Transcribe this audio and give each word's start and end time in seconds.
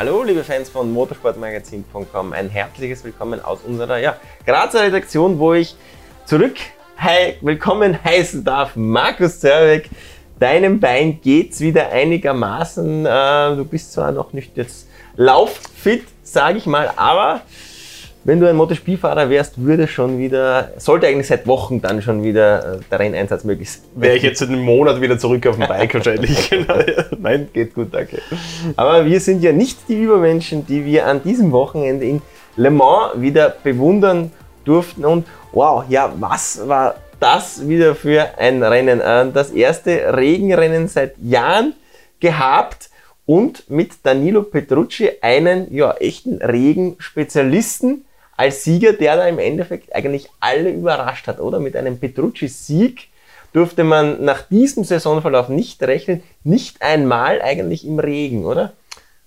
Hallo, 0.00 0.22
liebe 0.22 0.42
Fans 0.44 0.70
von 0.70 0.90
motorsportmagazin.com. 0.94 2.32
Ein 2.32 2.48
herzliches 2.48 3.04
Willkommen 3.04 3.38
aus 3.38 3.58
unserer 3.66 3.98
ja, 3.98 4.16
Grazer 4.46 4.84
Redaktion, 4.84 5.38
wo 5.38 5.52
ich 5.52 5.76
zurück 6.24 6.56
hi, 6.96 7.34
willkommen 7.42 8.02
heißen 8.02 8.42
darf. 8.42 8.76
Markus 8.76 9.40
Zerbeck, 9.40 9.90
deinem 10.38 10.80
Bein 10.80 11.20
geht's 11.20 11.60
wieder 11.60 11.90
einigermaßen. 11.90 13.04
Äh, 13.04 13.56
du 13.56 13.66
bist 13.66 13.92
zwar 13.92 14.10
noch 14.10 14.32
nicht 14.32 14.56
jetzt 14.56 14.88
lauffit, 15.16 16.04
sage 16.22 16.56
ich 16.56 16.64
mal, 16.64 16.90
aber 16.96 17.42
wenn 18.22 18.38
du 18.38 18.48
ein 18.48 18.56
MotoGP-Fahrer 18.56 19.30
wärst, 19.30 19.62
würde 19.64 19.88
schon 19.88 20.18
wieder, 20.18 20.72
sollte 20.76 21.06
eigentlich 21.06 21.28
seit 21.28 21.46
Wochen 21.46 21.80
dann 21.80 22.02
schon 22.02 22.22
wieder 22.22 22.74
äh, 22.74 22.78
der 22.90 22.98
Renneinsatz 22.98 23.44
möglich 23.44 23.70
sein. 23.70 23.82
Wäre 23.94 24.16
ich 24.16 24.22
jetzt 24.22 24.42
in 24.42 24.48
einem 24.48 24.62
Monat 24.62 25.00
wieder 25.00 25.18
zurück 25.18 25.46
auf 25.46 25.56
dem 25.56 25.66
Bike 25.66 25.94
wahrscheinlich. 25.94 26.50
Genau, 26.50 26.74
Nein, 27.18 27.48
geht 27.52 27.74
gut, 27.74 27.88
danke. 27.92 28.20
Aber 28.76 29.06
wir 29.06 29.20
sind 29.20 29.42
ja 29.42 29.52
nicht 29.52 29.88
die 29.88 30.02
Übermenschen, 30.02 30.66
die 30.66 30.84
wir 30.84 31.06
an 31.06 31.22
diesem 31.22 31.50
Wochenende 31.52 32.04
in 32.04 32.20
Le 32.56 32.70
Mans 32.70 33.12
wieder 33.16 33.54
bewundern 33.62 34.30
durften. 34.64 35.04
Und 35.04 35.26
wow, 35.52 35.84
ja, 35.88 36.12
was 36.18 36.68
war 36.68 36.96
das 37.20 37.66
wieder 37.66 37.94
für 37.94 38.38
ein 38.38 38.62
Rennen? 38.62 39.00
Äh, 39.00 39.30
das 39.32 39.50
erste 39.50 40.14
Regenrennen 40.14 40.88
seit 40.88 41.16
Jahren 41.18 41.74
gehabt 42.20 42.90
und 43.24 43.70
mit 43.70 43.92
Danilo 44.02 44.42
Petrucci 44.42 45.10
einen 45.22 45.72
ja, 45.72 45.92
echten 45.92 46.36
Regenspezialisten 46.42 48.04
als 48.40 48.64
Sieger, 48.64 48.94
der 48.94 49.16
da 49.16 49.26
im 49.26 49.38
Endeffekt 49.38 49.94
eigentlich 49.94 50.30
alle 50.40 50.70
überrascht 50.70 51.26
hat, 51.26 51.40
oder? 51.40 51.60
Mit 51.60 51.76
einem 51.76 51.98
Petrucci-Sieg 51.98 53.08
durfte 53.52 53.84
man 53.84 54.24
nach 54.24 54.48
diesem 54.48 54.82
Saisonverlauf 54.82 55.50
nicht 55.50 55.82
rechnen, 55.82 56.22
nicht 56.42 56.80
einmal 56.80 57.42
eigentlich 57.42 57.86
im 57.86 57.98
Regen, 57.98 58.46
oder? 58.46 58.72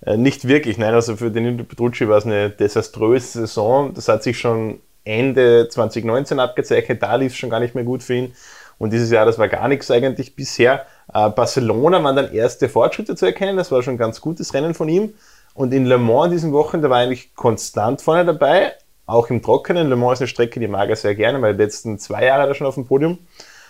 Äh, 0.04 0.18
nicht 0.18 0.48
wirklich, 0.48 0.80
nein. 0.80 0.96
Also 0.96 1.16
für 1.16 1.30
den 1.30 1.64
Petrucci 1.68 2.10
war 2.10 2.18
es 2.18 2.26
eine 2.26 2.50
desaströse 2.50 3.42
Saison. 3.42 3.94
Das 3.94 4.08
hat 4.08 4.24
sich 4.24 4.40
schon 4.40 4.80
Ende 5.04 5.68
2019 5.70 6.40
abgezeichnet. 6.40 7.04
Da 7.04 7.16
lief 7.16 7.34
es 7.34 7.38
schon 7.38 7.52
gar 7.52 7.60
nicht 7.60 7.76
mehr 7.76 7.84
gut 7.84 8.02
für 8.02 8.16
ihn. 8.16 8.34
Und 8.80 8.94
dieses 8.94 9.12
Jahr, 9.12 9.28
das 9.28 9.38
war 9.38 9.48
gar 9.48 9.68
nichts 9.68 9.92
eigentlich 9.92 10.36
bisher. 10.36 10.88
Äh, 11.14 11.30
Barcelona 11.30 12.04
waren 12.04 12.16
dann 12.16 12.34
erste 12.34 12.68
Fortschritte 12.68 13.16
zu 13.16 13.28
erkennen. 13.28 13.58
Das 13.58 13.72
war 13.72 13.84
schon 13.84 13.94
ein 13.94 14.00
ganz 14.00 14.22
gutes 14.22 14.56
Rennen 14.56 14.74
von 14.74 14.90
ihm. 14.90 15.14
Und 15.54 15.72
in 15.72 15.86
Le 15.86 16.00
Mans 16.00 16.32
diesen 16.32 16.52
Wochen, 16.52 16.82
da 16.82 16.90
war 16.90 17.02
er 17.02 17.06
eigentlich 17.06 17.36
konstant 17.36 18.02
vorne 18.02 18.26
dabei 18.26 18.74
auch 19.06 19.30
im 19.30 19.42
Trockenen. 19.42 19.90
Le 19.90 19.96
Mans 19.96 20.14
ist 20.14 20.22
eine 20.22 20.28
Strecke, 20.28 20.60
die 20.60 20.68
mag 20.68 20.90
er 20.90 20.96
sehr 20.96 21.16
gerne, 21.16 21.42
weil 21.42 21.56
die 21.56 21.64
letzten 21.64 22.00
zwei 22.00 22.26
Jahre 22.26 22.48
da 22.48 22.54
schon 22.54 22.68
auf 22.68 22.76
dem 22.76 22.86
Podium. 22.86 23.20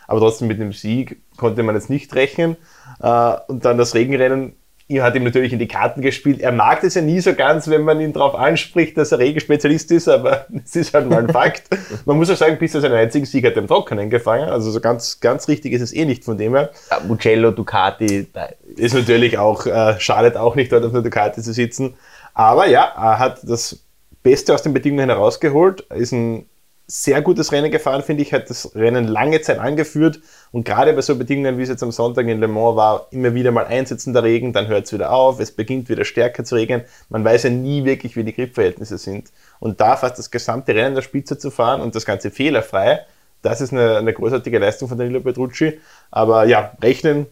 Aber 0.08 0.20
trotzdem 0.20 0.48
mit 0.48 0.60
dem 0.60 0.74
Sieg 0.74 1.22
konnte 1.38 1.64
man 1.64 1.76
jetzt 1.76 1.90
nicht 1.90 2.14
rechnen. 2.16 2.58
Äh, 3.02 3.36
und 3.48 3.66
dann 3.66 3.78
das 3.78 3.96
Regenrennen 3.96 4.56
er 4.90 5.04
hat 5.04 5.16
ihm 5.16 5.24
natürlich 5.24 5.54
in 5.54 5.60
die 5.60 5.68
Karten 5.68 6.02
gespielt. 6.02 6.42
Er 6.42 6.52
mag 6.52 6.82
das 6.82 6.96
ja 6.96 7.02
nie 7.02 7.20
so 7.20 7.34
ganz, 7.34 7.70
wenn 7.70 7.84
man 7.84 8.02
ihn 8.02 8.14
darauf 8.14 8.36
anspricht, 8.36 8.98
dass 8.98 9.12
er 9.12 9.20
Regenspezialist 9.20 9.92
ist, 9.92 10.08
aber 10.08 10.46
es 10.64 10.76
ist 10.76 10.94
halt 10.94 11.10
mal 11.10 11.20
ein 11.20 11.30
Fakt. 11.30 11.64
man 12.06 12.18
muss 12.18 12.30
auch 12.30 12.36
sagen, 12.36 12.58
bis 12.58 12.76
er 12.76 12.82
seinen 12.82 12.96
einzigen 12.96 13.26
Sieg 13.26 13.46
hat 13.46 13.56
im 13.56 13.68
Trockenen 13.68 14.10
gefangen. 14.10 14.50
Also 14.50 14.72
so 14.72 14.82
ganz, 14.82 15.20
ganz 15.20 15.48
richtig 15.48 15.74
ist 15.74 15.82
es 15.82 15.94
eh 15.94 16.06
nicht 16.06 16.24
von 16.24 16.38
dem 16.38 16.56
her. 16.56 16.72
Ja, 16.92 17.00
Mugello, 17.08 17.52
Ducati. 17.52 18.28
Ist 18.76 18.94
natürlich 18.94 19.38
auch, 19.38 19.66
äh, 19.66 20.00
schadet 20.00 20.36
auch 20.36 20.56
nicht, 20.56 20.72
dort 20.72 20.84
auf 20.84 20.92
der 20.92 21.02
Ducati 21.02 21.42
zu 21.42 21.54
sitzen. 21.54 21.96
Aber 22.34 22.68
ja, 22.68 22.84
er 22.96 23.20
hat 23.20 23.40
das 23.44 23.83
Beste 24.24 24.54
aus 24.54 24.64
den 24.64 24.74
Bedingungen 24.74 25.10
herausgeholt. 25.10 25.82
Ist 25.92 26.14
ein 26.14 26.46
sehr 26.88 27.22
gutes 27.22 27.52
Rennen 27.52 27.72
gefahren, 27.72 28.04
finde 28.04 28.24
ich, 28.24 28.34
hat 28.34 28.50
das 28.50 28.76
Rennen 28.76 29.08
lange 29.08 29.42
Zeit 29.42 29.58
angeführt 29.58 30.20
und 30.52 30.66
gerade 30.66 30.92
bei 30.94 31.02
so 31.02 31.16
Bedingungen, 31.16 31.58
wie 31.58 31.64
es 31.64 31.70
jetzt 31.70 31.82
am 31.82 31.92
Sonntag 31.92 32.28
in 32.28 32.40
Le 32.42 32.48
Mans 32.48 32.76
war, 32.76 33.08
immer 33.12 33.34
wieder 33.34 33.52
mal 33.52 33.66
einsetzender 33.66 34.22
Regen, 34.22 34.52
dann 34.52 34.68
hört 34.68 34.86
es 34.86 34.94
wieder 34.94 35.12
auf, 35.12 35.40
es 35.40 35.52
beginnt 35.52 35.88
wieder 35.88 36.04
stärker 36.04 36.44
zu 36.44 36.56
regnen. 36.56 36.84
Man 37.10 37.24
weiß 37.24 37.44
ja 37.44 37.50
nie 37.50 37.86
wirklich, 37.86 38.18
wie 38.18 38.24
die 38.26 38.34
Gripverhältnisse 38.34 38.98
sind. 38.98 39.32
Und 39.60 39.80
da 39.80 39.96
fast 39.96 40.20
das 40.20 40.30
gesamte 40.30 40.76
Rennen 40.76 40.94
der 40.94 41.04
Spitze 41.04 41.38
zu 41.38 41.52
fahren 41.52 41.80
und 41.80 41.96
das 41.96 42.06
Ganze 42.06 42.32
fehlerfrei, 42.32 43.06
das 43.42 43.62
ist 43.62 43.72
eine, 43.72 43.98
eine 43.98 44.14
großartige 44.14 44.60
Leistung 44.60 44.90
von 44.90 44.98
Danilo 44.98 45.22
Petrucci. 45.22 45.80
Aber 46.12 46.46
ja, 46.46 46.74
rechnen 46.82 47.28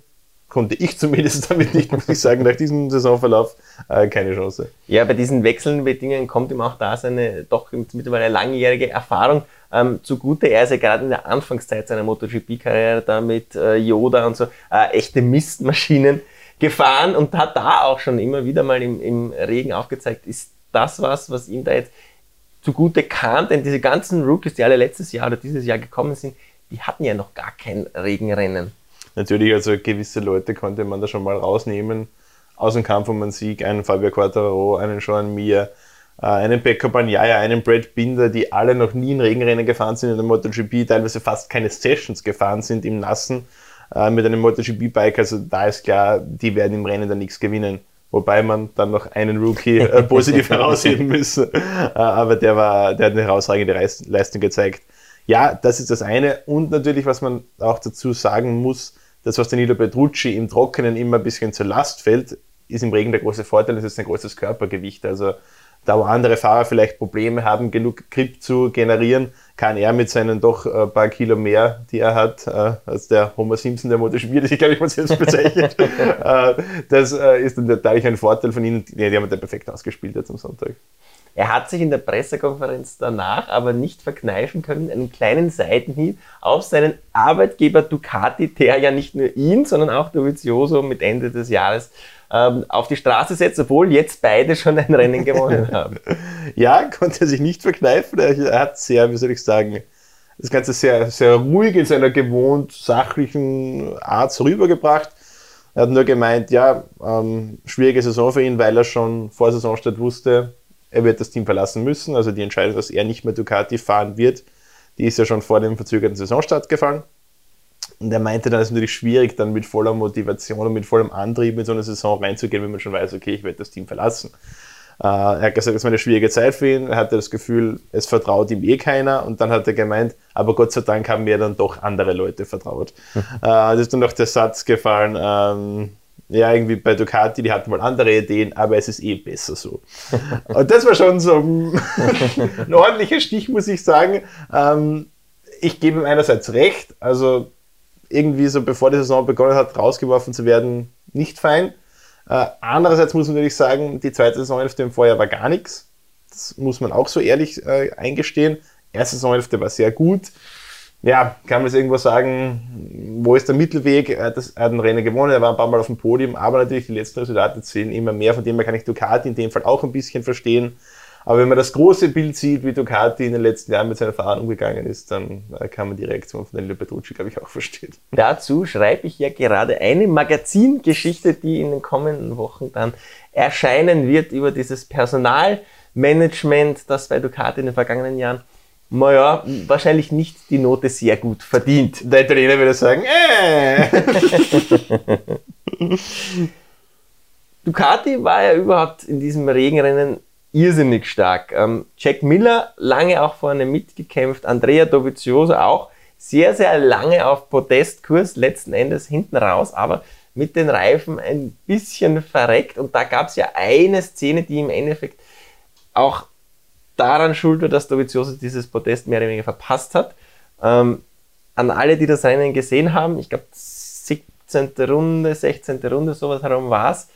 konnte 0.52 0.76
ich 0.76 1.00
zumindest 1.00 1.50
damit 1.50 1.74
nicht, 1.74 1.92
muss 1.92 2.08
ich 2.08 2.20
sagen, 2.20 2.44
nach 2.44 2.56
diesem 2.56 2.92
Saisonverlauf 2.92 3.56
äh, 3.90 4.08
keine 4.08 4.36
Chance. 4.36 4.70
Ja, 4.88 5.04
bei 5.06 5.16
diesen 5.16 5.44
wechselnden 5.44 5.84
Bedingungen 5.84 6.28
kommt 6.28 6.52
ihm 6.52 6.62
auch 6.62 6.78
da 6.78 6.96
seine 6.98 7.46
doch 7.46 7.72
mittlerweile 7.72 8.28
langjährige 8.28 8.90
Erfahrung 8.90 9.44
ähm, 9.72 10.02
zugute. 10.04 10.48
Er 10.48 10.64
ist 10.64 10.70
ja 10.70 10.78
gerade 10.78 11.06
in 11.06 11.10
der 11.10 11.26
Anfangszeit 11.26 11.88
seiner 11.88 12.04
MotoGP-Karriere 12.04 13.02
da 13.02 13.22
mit 13.22 13.56
äh, 13.56 13.78
Yoda 13.78 14.28
und 14.28 14.38
so 14.38 14.46
äh, 14.70 14.92
echte 14.92 15.22
Mistmaschinen 15.22 16.22
gefahren 16.60 17.16
und 17.16 17.34
hat 17.34 17.56
da 17.56 17.82
auch 17.86 18.00
schon 18.00 18.20
immer 18.20 18.46
wieder 18.46 18.62
mal 18.62 18.82
im, 18.84 19.02
im 19.02 19.32
Regen 19.32 19.74
aufgezeigt, 19.74 20.28
ist 20.28 20.52
das 20.72 21.02
was, 21.02 21.32
was 21.32 21.48
ihm 21.48 21.64
da 21.64 21.74
jetzt 21.74 21.92
zugute 22.62 23.04
kam, 23.04 23.48
denn 23.48 23.64
diese 23.64 23.80
ganzen 23.80 24.24
Rookies, 24.24 24.54
die 24.54 24.64
alle 24.64 24.76
letztes 24.76 25.12
Jahr 25.12 25.28
oder 25.28 25.38
dieses 25.38 25.66
Jahr 25.66 25.80
gekommen 25.80 26.14
sind, 26.14 26.36
die 26.70 26.80
hatten 26.80 27.04
ja 27.04 27.16
noch 27.16 27.34
gar 27.34 27.52
kein 27.58 27.88
Regenrennen. 27.96 28.72
Natürlich, 29.16 29.54
also 29.54 29.78
gewisse 29.78 30.20
Leute 30.20 30.54
konnte 30.54 30.84
man 30.84 31.02
da 31.02 31.08
schon 31.08 31.24
mal 31.24 31.36
rausnehmen 31.36 32.08
aus 32.56 32.76
dem 32.76 32.84
Kampf 32.84 33.10
um 33.10 33.22
einen 33.22 33.32
Sieg. 33.32 33.64
Einen 33.64 33.84
Fabio 33.84 34.12
Quattaro, 34.12 34.78
einen 34.78 35.00
Sean 35.00 35.34
Mir, 35.34 35.72
äh, 36.22 36.26
einen 36.28 36.62
Pekka 36.62 36.88
Bagnaia, 36.88 37.40
einen 37.40 37.64
Brad 37.64 37.96
Binder, 37.96 38.30
die 38.30 38.52
alle 38.52 38.76
noch 38.76 38.94
nie 38.94 39.12
in 39.12 39.22
Regenrennen 39.22 39.66
gefahren 39.66 39.96
sind 39.96 40.12
in 40.12 40.18
der 40.18 40.26
MotoGP, 40.26 40.88
teilweise 40.88 41.20
fast 41.20 41.50
keine 41.50 41.70
Sessions 41.70 42.24
gefahren 42.24 42.62
sind 42.62 42.86
im 42.86 43.00
Nassen 43.00 43.46
äh, 43.96 44.10
mit 44.10 44.26
einem 44.26 44.40
MotoGP-Bike. 44.40 45.20
Also 45.20 45.40
da 45.40 45.66
ist 45.66 45.84
klar, 45.84 46.20
die 46.20 46.56
werden 46.56 46.74
im 46.74 46.86
Rennen 46.86 47.10
dann 47.10 47.18
nichts 47.18 47.40
gewinnen. 47.40 47.80
Wobei 48.12 48.44
man 48.44 48.70
dann 48.76 48.92
noch 48.92 49.10
einen 49.12 49.38
Rookie 49.38 49.80
äh, 49.80 50.04
positiv 50.08 50.50
herausheben 50.50 51.08
müsse. 51.08 51.50
aber 51.94 52.36
der, 52.36 52.56
war, 52.56 52.94
der 52.94 53.08
hat 53.08 53.14
eine 53.14 53.24
herausragende 53.24 53.74
Leistung 53.74 54.42
gezeigt. 54.42 54.84
Ja, 55.26 55.54
das 55.54 55.80
ist 55.80 55.90
das 55.90 56.02
eine. 56.02 56.40
Und 56.46 56.72
natürlich, 56.72 57.06
was 57.06 57.22
man 57.22 57.44
auch 57.60 57.80
dazu 57.80 58.12
sagen 58.14 58.62
muss, 58.62 58.96
das, 59.24 59.38
was 59.38 59.50
Danilo 59.50 59.76
Petrucci 59.76 60.36
im 60.36 60.48
Trockenen 60.48 60.98
immer 60.98 61.18
ein 61.18 61.24
bisschen 61.24 61.54
zur 61.54 61.66
Last 61.66 62.02
fällt, 62.02 62.38
ist 62.68 62.84
im 62.84 62.94
Regen 62.94 63.12
der 63.12 63.22
große 63.22 63.44
Vorteil, 63.44 63.76
das 63.76 63.84
ist 63.84 64.00
ein 64.00 64.06
großes 64.06 64.38
Körpergewicht. 64.38 65.06
Also 65.06 65.34
da 65.84 65.98
wo 65.98 66.04
andere 66.04 66.38
Fahrer 66.38 66.66
vielleicht 66.66 67.00
Probleme 67.00 67.44
haben, 67.44 67.72
genug 67.72 68.12
Grip 68.12 68.42
zu 68.42 68.70
generieren, 68.72 69.34
kann 69.58 69.78
er 69.78 69.94
mit 69.94 70.10
seinen 70.10 70.40
doch 70.40 70.66
ein 70.66 70.84
äh, 70.84 70.88
paar 70.88 71.10
Kilo 71.10 71.36
mehr, 71.36 71.86
die 71.92 72.00
er 72.00 72.14
hat, 72.14 72.46
äh, 72.46 72.74
als 72.86 73.08
der 73.08 73.36
Homer 73.36 73.58
Simpson 73.58 73.90
der 73.90 73.98
MotoGP, 73.98 74.42
das 74.42 74.52
ich 74.52 74.60
glaube 74.60 74.76
ich 74.76 74.80
mal 74.80 74.90
selbst 74.90 75.18
bezeichnet. 75.18 75.76
Äh, 76.22 76.54
das 76.90 77.12
ist 77.12 77.58
dann 77.58 77.66
natürlich 77.66 78.06
ein 78.06 78.18
Vorteil 78.18 78.52
von 78.52 78.64
ihnen. 78.64 78.86
Die 78.86 79.16
haben 79.16 79.30
den 79.30 79.40
perfekt 79.40 79.70
ausgespielt 79.70 80.16
jetzt 80.16 80.30
am 80.30 80.38
Sonntag. 80.38 80.76
Er 81.34 81.54
hat 81.54 81.70
sich 81.70 81.82
in 81.82 81.90
der 81.90 81.98
Pressekonferenz 81.98 82.98
danach 82.98 83.48
aber 83.48 83.72
nicht 83.72 84.02
verkneifen 84.02 84.62
können, 84.62 84.92
einen 84.92 85.12
kleinen 85.12 85.50
Seitenhieb 85.50 86.20
auf 86.42 86.64
seinen 86.64 86.96
Arbeitgeber 87.14 87.82
Ducati, 87.82 88.54
der 88.54 88.80
ja 88.80 88.92
nicht 88.92 89.16
nur 89.16 89.36
ihn, 89.38 89.66
sondern 89.66 89.90
auch 89.90 90.10
Dovizioso 90.10 90.82
mit 90.82 91.02
Ende 91.02 91.32
des 91.32 91.50
Jahres 91.50 91.90
ähm, 92.32 92.66
auf 92.68 92.88
die 92.88 92.98
Straße 92.98 93.36
setzt, 93.36 93.60
obwohl 93.60 93.92
jetzt 93.92 94.22
beide 94.22 94.56
schon 94.56 94.78
ein 94.78 94.94
Rennen 94.94 95.24
gewonnen 95.24 95.70
haben. 95.72 95.98
ja, 96.56 96.84
konnte 96.90 97.22
er 97.22 97.28
sich 97.28 97.40
nicht 97.40 97.62
verkneifen. 97.62 98.20
Er 98.20 98.60
hat 98.60 98.78
sehr, 98.78 99.10
wie 99.12 99.18
soll 99.18 99.32
ich 99.32 99.44
sagen, 99.44 99.84
das 100.38 100.50
Ganze 100.50 100.74
sehr, 100.74 101.12
sehr 101.12 101.36
ruhig 101.36 101.76
in 101.76 101.86
seiner 101.86 102.10
gewohnt 102.10 102.72
sachlichen 102.72 103.98
Art 104.02 104.38
rübergebracht. 104.40 105.12
Er 105.74 105.84
hat 105.84 105.90
nur 105.90 106.04
gemeint, 106.04 106.52
ja, 106.52 106.84
ähm, 107.02 107.60
schwierige 107.66 108.02
Saison 108.02 108.34
für 108.34 108.42
ihn, 108.42 108.58
weil 108.58 108.76
er 108.76 108.84
schon 108.84 109.30
vor 109.30 109.52
Saisonstart 109.52 110.00
wusste, 110.00 110.54
er 110.92 111.04
wird 111.04 111.20
das 111.20 111.32
Team 111.32 111.46
verlassen 111.46 111.84
müssen. 111.84 112.16
Also 112.16 112.32
die 112.32 112.44
Entscheidung, 112.44 112.76
dass 112.76 112.90
er 112.90 113.04
nicht 113.04 113.26
mehr 113.26 113.34
Ducati 113.34 113.78
fahren 113.78 114.18
wird, 114.18 114.44
die 114.98 115.06
ist 115.06 115.18
ja 115.18 115.26
schon 115.26 115.42
vor 115.42 115.60
dem 115.60 115.78
verzögerten 115.78 116.16
Saisonstart 116.16 116.70
gefallen. 116.70 117.04
Und 118.00 118.12
er 118.12 118.20
meinte 118.20 118.50
dann, 118.50 118.60
es 118.60 118.68
ist 118.68 118.74
natürlich 118.74 118.94
schwierig, 118.94 119.38
dann 119.38 119.54
mit 119.54 119.66
voller 119.66 119.94
Motivation 119.94 120.60
und 120.60 120.74
mit 120.74 120.86
vollem 120.86 121.12
Antrieb 121.12 121.58
in 121.58 121.66
so 121.66 121.72
eine 121.72 121.84
Saison 121.84 122.22
reinzugehen, 122.22 122.64
wenn 122.64 122.72
man 122.72 122.80
schon 122.80 122.94
weiß, 122.94 123.14
okay, 123.14 123.34
ich 123.34 123.44
werde 123.44 123.58
das 123.58 123.72
Team 123.72 123.88
verlassen. 123.88 124.32
Äh, 125.02 125.08
er 125.08 125.42
hat 125.42 125.56
gesagt, 125.56 125.76
es 125.76 125.84
war 125.84 125.90
eine 125.90 125.98
schwierige 125.98 126.30
Zeit 126.30 126.56
für 126.56 126.68
ihn. 126.68 126.88
Er 126.88 126.98
hatte 126.98 127.16
das 127.16 127.30
Gefühl, 127.30 127.80
es 127.92 128.06
vertraut 128.06 128.52
ihm 128.52 128.64
eh 128.64 128.78
keiner. 128.78 129.26
Und 129.26 129.40
dann 129.40 129.50
hat 129.50 129.68
er 129.68 129.74
gemeint, 129.74 130.16
aber 130.34 130.56
Gott 130.56 130.72
sei 130.72 130.82
Dank 130.82 131.10
haben 131.10 131.24
mir 131.24 131.38
dann 131.38 131.56
doch 131.56 131.82
andere 131.82 132.14
Leute 132.14 132.46
vertraut. 132.46 132.94
Mhm. 133.14 133.22
Äh, 133.42 133.48
das 133.48 133.80
ist 133.80 133.94
dann 133.94 134.00
noch 134.00 134.14
der 134.14 134.28
Satz 134.28 134.66
gefallen, 134.66 135.18
ähm, 135.20 135.90
ja, 136.32 136.54
irgendwie 136.54 136.78
bei 136.78 136.96
Ducati, 136.96 137.44
die 137.44 137.52
hatten 137.52 137.70
mal 137.70 137.82
andere 137.82 138.18
Ideen, 138.18 138.54
aber 138.56 138.78
es 138.78 138.88
ist 138.88 139.04
eh 139.04 139.16
besser 139.16 139.56
so. 139.56 139.82
Und 140.48 140.72
das 140.72 140.86
war 140.86 140.96
schon 140.96 141.20
so 141.20 141.36
ein 142.58 142.74
ordentlicher 142.74 143.20
Stich, 143.20 143.50
muss 143.50 143.68
ich 143.68 143.84
sagen. 143.84 144.22
Ähm, 144.54 145.08
ich 145.60 145.80
gebe 145.82 146.00
ihm 146.00 146.06
einerseits 146.06 146.54
recht, 146.54 146.96
also 147.02 147.52
irgendwie 148.10 148.48
so 148.48 148.62
bevor 148.62 148.92
die 148.92 148.98
Saison 148.98 149.26
begonnen 149.26 149.56
hat, 149.56 149.78
rausgeworfen 149.78 150.34
zu 150.34 150.46
werden, 150.46 150.94
nicht 151.12 151.38
fein. 151.38 151.74
Äh, 152.30 152.46
andererseits 152.62 153.14
muss 153.14 153.28
man 153.28 153.36
natürlich 153.36 153.56
sagen, 153.56 154.00
die 154.00 154.14
zweite 154.14 154.40
Saisonhälfte 154.40 154.84
im 154.84 154.92
Vorjahr 154.92 155.20
war 155.20 155.28
gar 155.28 155.50
nichts. 155.50 155.90
Das 156.30 156.58
muss 156.58 156.80
man 156.80 156.94
auch 156.94 157.10
so 157.10 157.20
ehrlich 157.20 157.66
äh, 157.66 157.92
eingestehen. 157.98 158.58
Erste 158.94 159.18
Saisonhälfte 159.18 159.60
war 159.60 159.70
sehr 159.70 159.92
gut 159.92 160.32
ja, 161.04 161.36
kann 161.48 161.62
man 161.62 161.68
es 161.68 161.74
irgendwo 161.74 161.98
sagen, 161.98 163.22
wo 163.24 163.36
ist 163.36 163.48
der 163.48 163.56
Mittelweg? 163.56 164.10
Er 164.10 164.26
hat, 164.26 164.38
das, 164.38 164.52
er 164.52 164.66
hat 164.66 164.72
ein 164.72 164.80
Rennen 164.80 165.04
gewonnen, 165.04 165.32
er 165.32 165.42
war 165.42 165.50
ein 165.50 165.58
paar 165.58 165.68
Mal 165.68 165.80
auf 165.80 165.88
dem 165.88 165.98
Podium, 165.98 166.36
aber 166.36 166.60
natürlich 166.60 166.88
die 166.88 166.94
letzten 166.94 167.22
Resultate 167.22 167.62
zählen 167.62 167.92
immer 167.92 168.14
mehr, 168.14 168.36
von 168.36 168.44
dem 168.44 168.56
her 168.56 168.66
kann 168.66 168.76
ich 168.76 168.84
Ducati 168.84 169.30
in 169.30 169.36
dem 169.36 169.50
Fall 169.50 169.64
auch 169.64 169.84
ein 169.84 169.92
bisschen 169.92 170.24
verstehen. 170.24 170.78
Aber 171.26 171.40
wenn 171.40 171.50
man 171.50 171.58
das 171.58 171.74
große 171.74 172.10
Bild 172.10 172.36
sieht, 172.36 172.64
wie 172.64 172.74
Ducati 172.74 173.26
in 173.26 173.34
den 173.34 173.42
letzten 173.42 173.72
Jahren 173.72 173.90
mit 173.90 173.98
seinen 173.98 174.14
Fahrern 174.14 174.42
umgegangen 174.42 174.86
ist, 174.88 175.12
dann 175.12 175.44
äh, 175.60 175.68
kann 175.68 175.88
man 175.88 175.98
die 175.98 176.06
Reaktion 176.06 176.46
von 176.46 176.58
Danilo 176.58 176.76
Petrucci, 176.76 177.14
glaube 177.14 177.30
ich, 177.30 177.42
auch 177.42 177.48
verstehen. 177.48 177.94
Dazu 178.12 178.66
schreibe 178.66 179.08
ich 179.08 179.20
ja 179.20 179.30
gerade 179.30 179.80
eine 179.80 180.08
Magazingeschichte, 180.08 181.36
die 181.36 181.62
in 181.62 181.72
den 181.72 181.82
kommenden 181.82 182.38
Wochen 182.38 182.72
dann 182.72 182.94
erscheinen 183.32 184.08
wird 184.08 184.32
über 184.32 184.52
dieses 184.52 184.86
Personalmanagement, 184.86 186.90
das 186.90 187.08
bei 187.08 187.20
Ducati 187.20 187.60
in 187.60 187.68
den 187.68 187.76
vergangenen 187.76 188.18
Jahren 188.18 188.42
naja, 188.94 189.44
wahrscheinlich 189.68 190.12
nicht 190.12 190.50
die 190.50 190.58
Note 190.58 190.90
sehr 190.90 191.16
gut 191.16 191.44
verdient. 191.44 192.02
Der 192.04 192.26
Italiener 192.26 192.58
würde 192.58 192.74
sagen, 192.74 193.04
äh. 193.04 193.88
Ducati 197.64 198.22
war 198.22 198.44
ja 198.44 198.54
überhaupt 198.54 199.06
in 199.06 199.22
diesem 199.22 199.48
Regenrennen 199.48 200.20
irrsinnig 200.52 201.08
stark. 201.08 201.54
Ähm, 201.54 201.86
Jack 201.98 202.22
Miller 202.22 202.74
lange 202.76 203.24
auch 203.24 203.36
vorne 203.36 203.66
mitgekämpft, 203.66 204.46
Andrea 204.46 204.84
Dovizioso 204.84 205.56
auch 205.56 205.90
sehr, 206.18 206.54
sehr 206.54 206.78
lange 206.78 207.26
auf 207.26 207.50
Podestkurs, 207.50 208.36
letzten 208.36 208.74
Endes 208.74 209.08
hinten 209.08 209.38
raus, 209.38 209.74
aber 209.74 210.04
mit 210.34 210.58
den 210.58 210.70
Reifen 210.70 211.18
ein 211.18 211.58
bisschen 211.66 212.22
verreckt. 212.22 212.78
Und 212.78 212.94
da 212.94 213.06
gab 213.06 213.30
es 213.30 213.38
ja 213.38 213.50
eine 213.56 214.02
Szene, 214.02 214.44
die 214.44 214.60
im 214.60 214.70
Endeffekt 214.70 215.20
auch 215.94 216.28
daran 217.02 217.34
schuld 217.36 217.62
war, 217.62 217.70
dass 217.70 217.88
Dovizioso 217.88 218.34
dieses 218.34 218.68
Podest 218.68 219.08
mehr 219.08 219.20
oder 219.20 219.28
weniger 219.28 219.44
verpasst 219.44 219.96
hat. 219.96 220.14
Ähm, 220.62 221.02
an 221.56 221.72
alle, 221.72 221.98
die 221.98 222.06
das 222.06 222.24
Rennen 222.24 222.54
gesehen 222.54 222.94
haben, 222.94 223.20
ich 223.20 223.30
glaube 223.30 223.46
17. 223.52 224.72
Runde, 224.88 225.36
16. 225.36 225.80
Runde, 225.86 226.14
sowas 226.14 226.44
herum 226.44 226.70
war 226.70 226.92
es. 226.92 227.08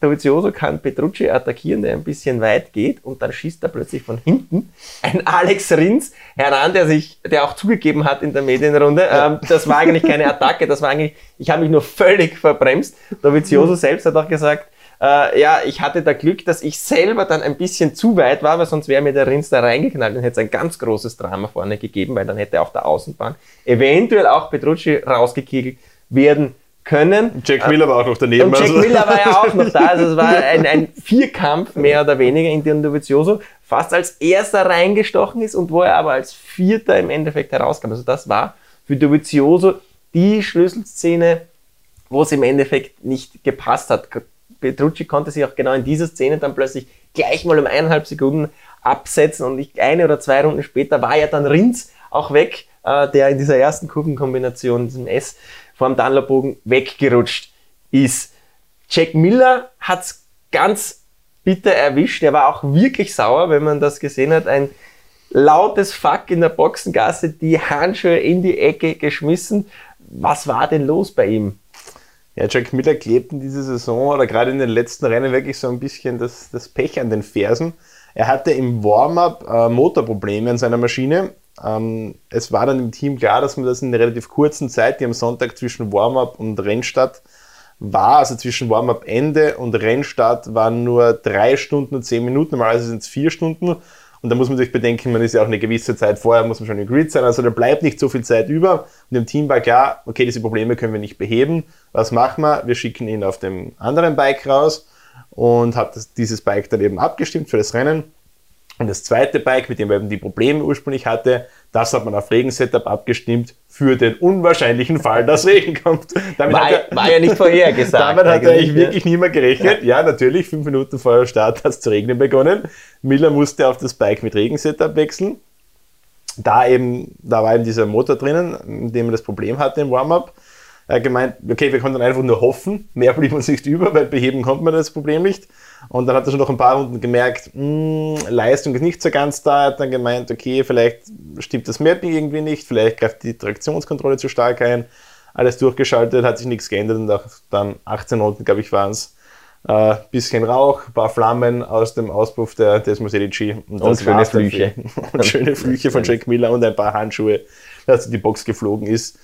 Dovizioso 0.00 0.50
kann 0.50 0.80
Petrucci 0.80 1.28
attackieren, 1.28 1.82
der 1.82 1.92
ein 1.92 2.02
bisschen 2.02 2.40
weit 2.40 2.72
geht 2.72 3.04
und 3.04 3.20
dann 3.20 3.32
schießt 3.32 3.62
er 3.62 3.68
plötzlich 3.68 4.02
von 4.02 4.16
hinten 4.16 4.72
ein 5.02 5.26
Alex 5.26 5.70
Rins 5.72 6.12
heran, 6.36 6.72
der 6.72 6.86
sich, 6.86 7.20
der 7.22 7.44
auch 7.44 7.54
zugegeben 7.54 8.04
hat 8.04 8.22
in 8.22 8.32
der 8.32 8.40
Medienrunde. 8.40 9.06
Ähm, 9.12 9.40
das 9.46 9.68
war 9.68 9.76
eigentlich 9.78 10.02
keine 10.02 10.26
Attacke, 10.26 10.66
das 10.66 10.80
war 10.80 10.88
eigentlich, 10.88 11.14
ich 11.36 11.50
habe 11.50 11.62
mich 11.62 11.70
nur 11.70 11.82
völlig 11.82 12.38
verbremst. 12.38 12.96
Dovizioso 13.20 13.74
selbst 13.74 14.06
hat 14.06 14.16
auch 14.16 14.28
gesagt, 14.28 14.69
äh, 15.00 15.40
ja, 15.40 15.60
ich 15.64 15.80
hatte 15.80 16.02
da 16.02 16.12
Glück, 16.12 16.44
dass 16.44 16.62
ich 16.62 16.78
selber 16.78 17.24
dann 17.24 17.42
ein 17.42 17.56
bisschen 17.56 17.94
zu 17.94 18.16
weit 18.16 18.42
war, 18.42 18.58
weil 18.58 18.66
sonst 18.66 18.88
wäre 18.88 19.00
mir 19.00 19.12
der 19.12 19.26
Rins 19.26 19.48
da 19.48 19.60
reingeknallt 19.60 20.14
und 20.14 20.22
hätte 20.22 20.32
es 20.32 20.38
ein 20.38 20.50
ganz 20.50 20.78
großes 20.78 21.16
Drama 21.16 21.48
vorne 21.48 21.78
gegeben, 21.78 22.14
weil 22.14 22.26
dann 22.26 22.36
hätte 22.36 22.60
auf 22.60 22.72
der 22.72 22.84
Außenbahn 22.84 23.34
eventuell 23.64 24.26
auch 24.26 24.50
Petrucci 24.50 24.96
rausgekegelt 24.96 25.78
werden 26.10 26.54
können. 26.84 27.42
Jack 27.44 27.68
Miller 27.68 27.88
war 27.88 28.02
auch 28.02 28.06
noch 28.06 28.18
daneben. 28.18 28.44
Und 28.44 28.58
Jack 28.58 28.62
also. 28.62 28.78
Miller 28.78 29.06
war 29.06 29.18
ja 29.18 29.40
auch 29.40 29.54
noch 29.54 29.70
da. 29.70 29.86
Also 29.86 30.06
es 30.06 30.16
war 30.16 30.28
ein, 30.28 30.66
ein 30.66 30.88
Vierkampf 31.02 31.76
mehr 31.76 32.02
oder 32.02 32.18
weniger 32.18 32.50
in 32.50 32.62
den 32.62 32.82
Dovizioso, 32.82 33.40
fast 33.62 33.94
als 33.94 34.12
erster 34.12 34.66
reingestochen 34.66 35.40
ist 35.40 35.54
und 35.54 35.70
wo 35.70 35.82
er 35.82 35.96
aber 35.96 36.12
als 36.12 36.32
Vierter 36.32 36.98
im 36.98 37.08
Endeffekt 37.08 37.52
herauskam. 37.52 37.90
Also 37.90 38.02
das 38.02 38.28
war 38.28 38.54
für 38.86 38.96
Dovizioso 38.96 39.74
die 40.12 40.42
Schlüsselszene, 40.42 41.42
wo 42.08 42.22
es 42.22 42.32
im 42.32 42.42
Endeffekt 42.42 43.04
nicht 43.04 43.44
gepasst 43.44 43.88
hat. 43.88 44.08
Petrucci 44.60 45.04
konnte 45.04 45.30
sich 45.30 45.44
auch 45.44 45.54
genau 45.54 45.72
in 45.72 45.84
dieser 45.84 46.06
Szene 46.06 46.38
dann 46.38 46.54
plötzlich 46.54 46.86
gleich 47.14 47.44
mal 47.44 47.58
um 47.58 47.66
eineinhalb 47.66 48.06
Sekunden 48.06 48.50
absetzen 48.82 49.46
und 49.46 49.58
ich, 49.58 49.80
eine 49.80 50.04
oder 50.04 50.20
zwei 50.20 50.42
Runden 50.42 50.62
später 50.62 51.02
war 51.02 51.16
ja 51.16 51.26
dann 51.26 51.46
Rins 51.46 51.92
auch 52.10 52.32
weg, 52.32 52.66
äh, 52.84 53.08
der 53.08 53.28
in 53.30 53.38
dieser 53.38 53.56
ersten 53.56 53.88
Kurvenkombination, 53.88 54.86
diesem 54.86 55.06
S, 55.06 55.36
vom 55.74 55.96
Dunlop-Bogen 55.96 56.58
weggerutscht 56.64 57.52
ist. 57.90 58.32
Jack 58.88 59.14
Miller 59.14 59.70
hat 59.78 60.02
es 60.02 60.24
ganz 60.50 61.04
bitter 61.44 61.72
erwischt. 61.72 62.22
Er 62.22 62.32
war 62.32 62.48
auch 62.48 62.62
wirklich 62.74 63.14
sauer, 63.14 63.50
wenn 63.50 63.62
man 63.62 63.80
das 63.80 64.00
gesehen 64.00 64.32
hat. 64.32 64.46
Ein 64.46 64.70
lautes 65.30 65.94
Fuck 65.94 66.30
in 66.30 66.40
der 66.40 66.48
Boxengasse, 66.48 67.30
die 67.30 67.58
Handschuhe 67.60 68.18
in 68.18 68.42
die 68.42 68.58
Ecke 68.58 68.96
geschmissen. 68.96 69.70
Was 69.98 70.48
war 70.48 70.66
denn 70.66 70.86
los 70.86 71.12
bei 71.12 71.26
ihm? 71.26 71.59
Ja, 72.36 72.46
Jack 72.48 72.72
Miller 72.72 72.94
klebt 72.94 73.32
in 73.32 73.40
dieser 73.40 73.62
Saison 73.62 74.08
oder 74.08 74.26
gerade 74.26 74.50
in 74.50 74.58
den 74.58 74.68
letzten 74.68 75.06
Rennen 75.06 75.32
wirklich 75.32 75.58
so 75.58 75.68
ein 75.68 75.80
bisschen 75.80 76.18
das, 76.18 76.50
das 76.50 76.68
Pech 76.68 77.00
an 77.00 77.10
den 77.10 77.22
Fersen. 77.22 77.74
Er 78.14 78.28
hatte 78.28 78.52
im 78.52 78.82
Warm-up 78.84 79.44
äh, 79.48 79.68
Motorprobleme 79.68 80.50
an 80.50 80.58
seiner 80.58 80.76
Maschine 80.76 81.34
ähm, 81.62 82.14
es 82.30 82.52
war 82.52 82.66
dann 82.66 82.78
im 82.78 82.92
Team 82.92 83.18
klar, 83.18 83.40
dass 83.40 83.56
man 83.56 83.66
das 83.66 83.82
in 83.82 83.88
einer 83.88 83.98
relativ 83.98 84.28
kurzen 84.28 84.68
Zeit, 84.68 85.00
die 85.00 85.04
am 85.04 85.12
Sonntag 85.12 85.58
zwischen 85.58 85.92
Warm-up 85.92 86.38
und 86.38 86.58
Rennstart 86.58 87.22
war, 87.78 88.18
also 88.18 88.36
zwischen 88.36 88.68
Warm-up-Ende 88.68 89.56
und 89.56 89.74
Rennstart 89.74 90.54
waren 90.54 90.84
nur 90.84 91.14
drei 91.14 91.56
Stunden 91.56 91.94
und 91.94 92.02
zehn 92.02 92.24
Minuten, 92.24 92.52
normalerweise 92.52 92.86
sind 92.86 93.02
es 93.02 93.08
vier 93.08 93.30
Stunden. 93.30 93.76
Und 94.22 94.28
da 94.28 94.36
muss 94.36 94.48
man 94.48 94.58
sich 94.58 94.70
bedenken, 94.70 95.12
man 95.12 95.22
ist 95.22 95.32
ja 95.32 95.42
auch 95.42 95.46
eine 95.46 95.58
gewisse 95.58 95.96
Zeit 95.96 96.18
vorher, 96.18 96.44
muss 96.44 96.60
man 96.60 96.66
schon 96.66 96.78
im 96.78 96.86
Grid 96.86 97.10
sein, 97.10 97.24
also 97.24 97.40
da 97.40 97.48
bleibt 97.50 97.82
nicht 97.82 97.98
so 97.98 98.08
viel 98.08 98.22
Zeit 98.22 98.48
über. 98.48 98.86
Und 99.10 99.16
im 99.16 99.26
Team 99.26 99.48
war 99.48 99.60
klar, 99.60 100.02
okay, 100.04 100.26
diese 100.26 100.40
Probleme 100.40 100.76
können 100.76 100.92
wir 100.92 101.00
nicht 101.00 101.16
beheben. 101.16 101.64
Was 101.92 102.12
machen 102.12 102.42
wir? 102.42 102.62
Wir 102.66 102.74
schicken 102.74 103.08
ihn 103.08 103.24
auf 103.24 103.38
dem 103.38 103.72
anderen 103.78 104.16
Bike 104.16 104.46
raus 104.46 104.86
und 105.30 105.74
hat 105.74 105.96
dieses 106.18 106.42
Bike 106.42 106.68
dann 106.68 106.82
eben 106.82 106.98
abgestimmt 106.98 107.48
für 107.48 107.56
das 107.56 107.72
Rennen. 107.72 108.04
Und 108.80 108.86
das 108.86 109.04
zweite 109.04 109.40
Bike, 109.40 109.68
mit 109.68 109.78
dem 109.78 109.88
man 109.88 109.98
eben 109.98 110.08
die 110.08 110.16
Probleme 110.16 110.64
ursprünglich 110.64 111.04
hatte, 111.04 111.46
das 111.70 111.92
hat 111.92 112.06
man 112.06 112.14
auf 112.14 112.30
Regensetup 112.30 112.86
abgestimmt 112.86 113.54
für 113.68 113.94
den 113.94 114.14
unwahrscheinlichen 114.14 114.98
Fall, 115.00 115.26
dass 115.26 115.46
Regen 115.46 115.74
kommt. 115.74 116.14
Damit 116.38 116.54
war, 116.54 116.70
er, 116.70 116.96
war 116.96 117.12
ja 117.12 117.18
nicht 117.18 117.36
vorhergesagt. 117.36 118.02
Damit 118.02 118.24
hat 118.24 118.42
er 118.42 118.52
eigentlich 118.52 118.74
wirklich 118.74 119.04
niemand 119.04 119.34
gerechnet. 119.34 119.82
Ja. 119.82 119.98
ja, 119.98 120.02
natürlich, 120.02 120.48
fünf 120.48 120.64
Minuten 120.64 120.98
vor 120.98 121.26
Start 121.26 121.62
hat 121.62 121.72
es 121.72 121.80
zu 121.80 121.90
regnen 121.90 122.18
begonnen. 122.18 122.62
Miller 123.02 123.28
musste 123.28 123.68
auf 123.68 123.76
das 123.76 123.92
Bike 123.92 124.22
mit 124.22 124.34
Regensetup 124.34 124.96
wechseln. 124.96 125.36
Da 126.38 126.66
eben, 126.66 127.14
da 127.18 127.42
war 127.42 127.54
eben 127.54 127.64
dieser 127.64 127.84
Motor 127.84 128.16
drinnen, 128.16 128.54
in 128.66 128.92
dem 128.92 129.08
er 129.08 129.12
das 129.12 129.22
Problem 129.22 129.58
hatte 129.58 129.82
im 129.82 129.90
Warm-up. 129.90 130.32
Er 130.90 130.96
hat 130.96 131.04
gemeint, 131.04 131.36
okay, 131.48 131.72
wir 131.72 131.78
konnten 131.78 132.02
einfach 132.02 132.20
nur 132.20 132.40
hoffen, 132.40 132.88
mehr 132.94 133.12
blieb 133.12 133.32
uns 133.32 133.46
nicht 133.46 133.64
über, 133.64 133.94
weil 133.94 134.06
beheben 134.06 134.42
konnte 134.42 134.64
man 134.64 134.74
das 134.74 134.90
Problem 134.90 135.22
nicht. 135.22 135.46
Und 135.88 136.06
dann 136.06 136.16
hat 136.16 136.26
er 136.26 136.32
schon 136.32 136.40
noch 136.40 136.50
ein 136.50 136.56
paar 136.56 136.78
Runden 136.78 137.00
gemerkt, 137.00 137.52
mh, 137.54 138.18
hm, 138.18 138.18
Leistung 138.28 138.74
ist 138.74 138.80
nicht 138.80 139.00
so 139.00 139.08
ganz 139.08 139.40
da. 139.44 139.66
Er 139.66 139.66
hat 139.68 139.78
dann 139.78 139.92
gemeint, 139.92 140.32
okay, 140.32 140.64
vielleicht 140.64 141.02
stimmt 141.38 141.68
das 141.68 141.78
Mapping 141.78 142.12
irgendwie 142.12 142.40
nicht, 142.40 142.66
vielleicht 142.66 142.98
greift 142.98 143.22
die 143.22 143.38
Traktionskontrolle 143.38 144.16
zu 144.16 144.28
stark 144.28 144.62
ein. 144.62 144.84
Alles 145.32 145.58
durchgeschaltet, 145.58 146.24
hat 146.24 146.38
sich 146.38 146.48
nichts 146.48 146.68
geändert 146.68 146.96
und 146.96 147.08
auch 147.08 147.22
dann 147.50 147.76
18 147.84 148.20
Runden, 148.20 148.44
glaube 148.44 148.60
ich, 148.60 148.72
waren 148.72 148.90
es. 148.90 149.14
Äh, 149.68 149.94
bisschen 150.10 150.42
Rauch, 150.42 150.88
ein 150.88 150.92
paar 150.92 151.10
Flammen 151.10 151.62
aus 151.62 151.94
dem 151.94 152.10
Auspuff 152.10 152.56
der, 152.56 152.80
des 152.80 152.98
Mercedes 152.98 153.38
und, 153.68 153.80
und 153.80 154.00
schöne 154.00 154.24
Flüche. 154.24 154.74
und 155.12 155.24
schöne 155.24 155.54
Flüche 155.54 155.92
von 155.92 156.02
Jack 156.02 156.26
Miller 156.26 156.50
und 156.50 156.64
ein 156.64 156.74
paar 156.74 156.94
Handschuhe, 156.94 157.42
dass 157.86 158.10
die 158.10 158.18
Box 158.18 158.44
geflogen 158.44 158.88
ist. 158.88 159.20